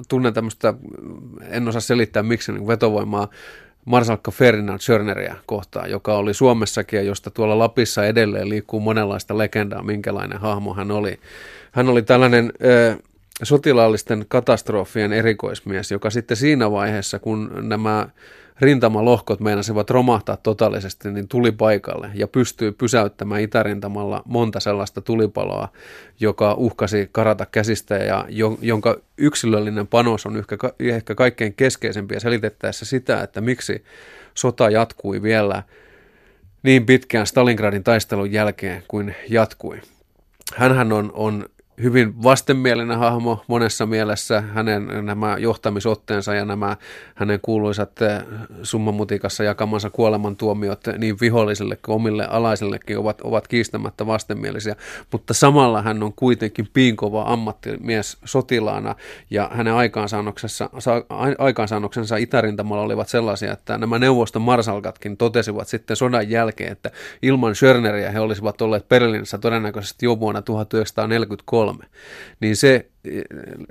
tunnen 0.08 0.34
tämmöistä, 0.34 0.74
en 1.48 1.68
osaa 1.68 1.80
selittää 1.80 2.22
miksi 2.22 2.52
niin 2.52 2.66
vetovoimaa 2.66 3.28
Marsalkka 3.84 4.30
Ferdinand 4.30 4.80
Schörneriä 4.80 5.36
kohtaan, 5.46 5.90
joka 5.90 6.14
oli 6.16 6.34
Suomessakin 6.34 6.96
ja 6.96 7.02
josta 7.02 7.30
tuolla 7.30 7.58
Lapissa 7.58 8.06
edelleen 8.06 8.48
liikkuu 8.48 8.80
monenlaista 8.80 9.38
legendaa, 9.38 9.82
minkälainen 9.82 10.40
hahmo 10.40 10.74
hän 10.74 10.90
oli. 10.90 11.20
Hän 11.72 11.88
oli 11.88 12.02
tällainen 12.02 12.52
ö, 12.64 12.96
sotilaallisten 13.42 14.24
katastrofien 14.28 15.12
erikoismies, 15.12 15.90
joka 15.90 16.10
sitten 16.10 16.36
siinä 16.36 16.70
vaiheessa, 16.70 17.18
kun 17.18 17.50
nämä 17.60 18.08
rintamalohkot 18.60 19.40
meinasivat 19.40 19.90
romahtaa 19.90 20.36
totaalisesti, 20.36 21.10
niin 21.10 21.28
tuli 21.28 21.52
paikalle 21.52 22.10
ja 22.14 22.28
pystyi 22.28 22.72
pysäyttämään 22.72 23.40
itärintamalla 23.40 24.22
monta 24.24 24.60
sellaista 24.60 25.00
tulipaloa, 25.00 25.68
joka 26.20 26.54
uhkasi 26.54 27.08
karata 27.12 27.46
käsistä 27.46 27.96
ja 27.96 28.24
jonka 28.62 28.96
yksilöllinen 29.18 29.86
panos 29.86 30.26
on 30.26 30.44
ehkä, 30.78 31.14
kaikkein 31.14 31.54
keskeisempiä 31.54 32.20
selitettäessä 32.20 32.84
sitä, 32.84 33.22
että 33.22 33.40
miksi 33.40 33.84
sota 34.34 34.70
jatkui 34.70 35.22
vielä 35.22 35.62
niin 36.62 36.86
pitkään 36.86 37.26
Stalingradin 37.26 37.84
taistelun 37.84 38.32
jälkeen 38.32 38.82
kuin 38.88 39.14
jatkui. 39.28 39.80
Hänhän 40.54 40.92
on, 40.92 41.10
on 41.14 41.46
hyvin 41.82 42.22
vastenmielinen 42.22 42.98
hahmo 42.98 43.44
monessa 43.46 43.86
mielessä. 43.86 44.40
Hänen 44.40 45.06
nämä 45.06 45.36
johtamisotteensa 45.38 46.34
ja 46.34 46.44
nämä 46.44 46.76
hänen 47.14 47.38
kuuluisat 47.42 48.02
eh, 48.02 48.22
summamutikassa 48.62 49.44
jakamansa 49.44 49.90
kuolemantuomiot 49.90 50.80
niin 50.98 51.16
vihollisille 51.20 51.76
kuin 51.76 51.96
omille 51.96 52.26
alaisillekin 52.26 52.98
ovat, 52.98 53.20
ovat 53.20 53.48
kiistämättä 53.48 54.06
vastenmielisiä. 54.06 54.76
Mutta 55.12 55.34
samalla 55.34 55.82
hän 55.82 56.02
on 56.02 56.12
kuitenkin 56.12 56.68
piinkova 56.72 57.22
ammattimies 57.22 58.18
sotilaana 58.24 58.94
ja 59.30 59.50
hänen 59.52 59.74
aikaansaannoksensa, 59.74 60.70
aikaansaannoksensa 61.38 62.16
itärintamalla 62.16 62.82
olivat 62.82 63.08
sellaisia, 63.08 63.52
että 63.52 63.78
nämä 63.78 63.98
neuvoston 63.98 64.42
marsalkatkin 64.42 65.16
totesivat 65.16 65.68
sitten 65.68 65.96
sodan 65.96 66.30
jälkeen, 66.30 66.72
että 66.72 66.90
ilman 67.22 67.54
Schörneriä 67.54 68.10
he 68.10 68.20
olisivat 68.20 68.62
olleet 68.62 68.88
Berliinissä 68.88 69.38
todennäköisesti 69.38 70.06
jo 70.06 70.20
vuonna 70.20 70.42
1943 70.42 71.69
kolme. 71.70 71.84
Niin 72.40 72.56
se, 72.56 72.86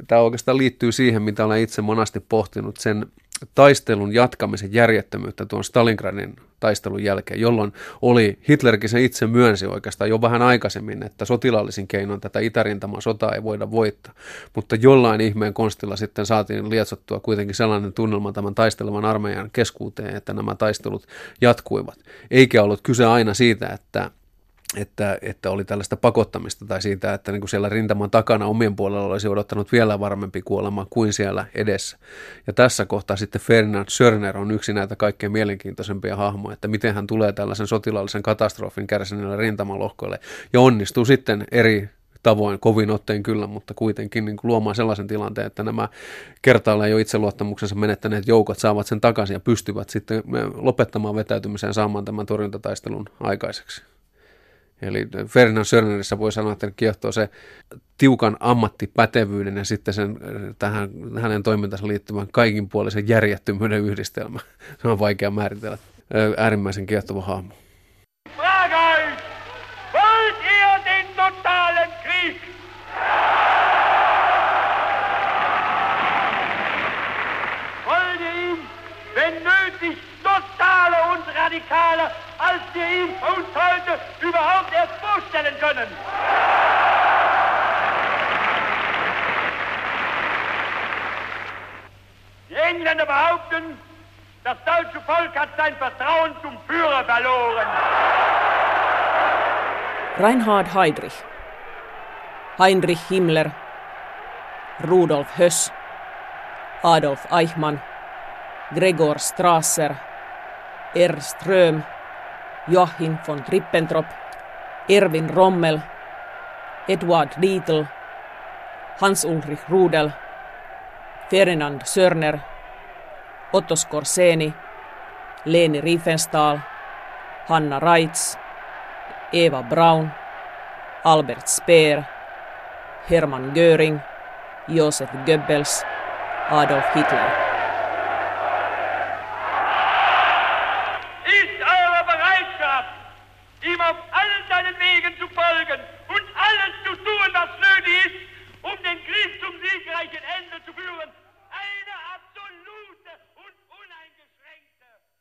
tämä 0.07 0.21
oikeastaan 0.21 0.57
liittyy 0.57 0.91
siihen, 0.91 1.21
mitä 1.21 1.45
olen 1.45 1.61
itse 1.61 1.81
monasti 1.81 2.19
pohtinut, 2.19 2.77
sen 2.77 3.05
taistelun 3.55 4.13
jatkamisen 4.13 4.73
järjettömyyttä 4.73 5.45
tuon 5.45 5.63
Stalingradin 5.63 6.35
taistelun 6.59 7.03
jälkeen, 7.03 7.39
jolloin 7.39 7.73
oli, 8.01 8.39
Hitlerkin 8.49 8.89
se 8.89 9.03
itse 9.03 9.27
myönsi 9.27 9.65
oikeastaan 9.65 10.09
jo 10.09 10.21
vähän 10.21 10.41
aikaisemmin, 10.41 11.03
että 11.03 11.25
sotilaallisin 11.25 11.87
keinoin 11.87 12.21
tätä 12.21 12.39
itärintaman 12.39 13.01
sotaa 13.01 13.35
ei 13.35 13.43
voida 13.43 13.71
voittaa, 13.71 14.13
mutta 14.55 14.75
jollain 14.75 15.21
ihmeen 15.21 15.53
konstilla 15.53 15.95
sitten 15.95 16.25
saatiin 16.25 16.69
lietsottua 16.69 17.19
kuitenkin 17.19 17.55
sellainen 17.55 17.93
tunnelma 17.93 18.31
tämän 18.31 18.55
taistelevan 18.55 19.05
armeijan 19.05 19.49
keskuuteen, 19.53 20.15
että 20.15 20.33
nämä 20.33 20.55
taistelut 20.55 21.07
jatkuivat. 21.41 21.99
Eikä 22.31 22.63
ollut 22.63 22.81
kyse 22.83 23.05
aina 23.05 23.33
siitä, 23.33 23.67
että 23.67 24.11
että, 24.77 25.17
että 25.21 25.51
oli 25.51 25.65
tällaista 25.65 25.97
pakottamista 25.97 26.65
tai 26.65 26.81
siitä, 26.81 27.13
että 27.13 27.31
niin 27.31 27.41
kuin 27.41 27.49
siellä 27.49 27.69
rintaman 27.69 28.09
takana 28.09 28.45
omien 28.45 28.75
puolella 28.75 29.05
olisi 29.05 29.27
odottanut 29.27 29.71
vielä 29.71 29.99
varmempi 29.99 30.41
kuolema 30.41 30.87
kuin 30.89 31.13
siellä 31.13 31.45
edessä. 31.55 31.97
Ja 32.47 32.53
tässä 32.53 32.85
kohtaa 32.85 33.17
sitten 33.17 33.41
Ferdinand 33.41 33.85
Sörner 33.89 34.37
on 34.37 34.51
yksi 34.51 34.73
näitä 34.73 34.95
kaikkein 34.95 35.31
mielenkiintoisempia 35.31 36.15
hahmoja, 36.15 36.53
että 36.53 36.67
miten 36.67 36.95
hän 36.95 37.07
tulee 37.07 37.31
tällaisen 37.31 37.67
sotilaallisen 37.67 38.23
katastrofin 38.23 38.87
kärsineelle 38.87 39.37
rintamalohkoille 39.37 40.19
ja 40.53 40.61
onnistuu 40.61 41.05
sitten 41.05 41.47
eri 41.51 41.89
tavoin, 42.23 42.59
kovin 42.59 42.91
otteen 42.91 43.23
kyllä, 43.23 43.47
mutta 43.47 43.73
kuitenkin 43.73 44.25
niin 44.25 44.37
kuin 44.37 44.49
luomaan 44.49 44.75
sellaisen 44.75 45.07
tilanteen, 45.07 45.47
että 45.47 45.63
nämä 45.63 45.89
kertaalleen 46.41 46.91
jo 46.91 46.97
itseluottamuksensa 46.97 47.75
menettäneet 47.75 48.27
joukot 48.27 48.59
saavat 48.59 48.87
sen 48.87 49.01
takaisin 49.01 49.33
ja 49.33 49.39
pystyvät 49.39 49.89
sitten 49.89 50.23
lopettamaan 50.55 51.15
vetäytymiseen 51.15 51.73
saamaan 51.73 52.05
tämän 52.05 52.25
torjuntataistelun 52.25 53.09
aikaiseksi. 53.19 53.81
Eli 54.81 55.07
Ferdinand 55.27 55.65
Sörnerissä 55.65 56.19
voi 56.19 56.31
sanoa, 56.31 56.53
että 56.53 56.71
kiehtoo 56.71 57.11
se 57.11 57.29
tiukan 57.97 58.37
ammattipätevyyden 58.39 59.57
ja 59.57 59.65
sitten 59.65 59.93
sen, 59.93 60.17
tähän, 60.59 60.89
hänen 61.21 61.43
toimintansa 61.43 61.87
liittyvän 61.87 62.27
kaikinpuolisen 62.31 63.07
järjettömyyden 63.07 63.81
yhdistelmä. 63.81 64.39
Se 64.81 64.87
on 64.87 64.99
vaikea 64.99 65.31
määritellä. 65.31 65.77
Äärimmäisen 66.37 66.85
kiehtova 66.85 67.21
hahmo. 67.21 67.53
als 82.39 82.61
wir 82.73 82.87
ihn 82.87 83.15
uns 83.21 83.47
heute 83.55 83.99
überhaupt 84.23 84.68
behaupten, 93.59 93.77
das 94.43 94.57
deutsche 94.65 94.99
Volk 95.01 95.35
hat 95.35 95.49
sein 95.57 95.75
Vertrauen 95.75 96.31
zum 96.41 96.57
Führer 96.67 97.03
verloren. 97.03 97.67
Reinhard 100.17 100.73
Heydrich, 100.73 101.13
Heinrich 102.57 103.01
Himmler, 103.07 103.51
Rudolf 104.87 105.37
Höss, 105.37 105.71
Adolf 106.83 107.31
Eichmann, 107.31 107.81
Gregor 108.73 109.19
Strasser, 109.19 109.95
Ernst 110.93 111.37
Röhm, 111.45 111.83
Joachim 112.67 113.17
von 113.23 113.43
Trippentrop, 113.45 114.05
Erwin 114.87 115.29
Rommel, 115.29 115.81
Edward 116.87 117.35
Dietl, 117.41 117.87
Hans-Ulrich 118.99 119.59
Rudel, 119.69 120.13
Ferdinand 121.29 121.87
Sörner, 121.87 122.39
Otto 123.53 123.75
Skorseni, 123.75 124.53
Leni 125.45 125.81
Riefenstahl, 125.81 126.59
Hanna 127.47 127.79
Reitz, 127.79 128.37
Eva 129.31 129.63
Braun, 129.63 130.11
Albert 131.03 131.47
Speer, 131.47 132.03
Hermann 133.09 133.53
Göring, 133.53 133.99
Josef 134.67 135.09
Goebbels, 135.25 135.83
Adolf 136.51 136.85
Hitler. 136.95 137.48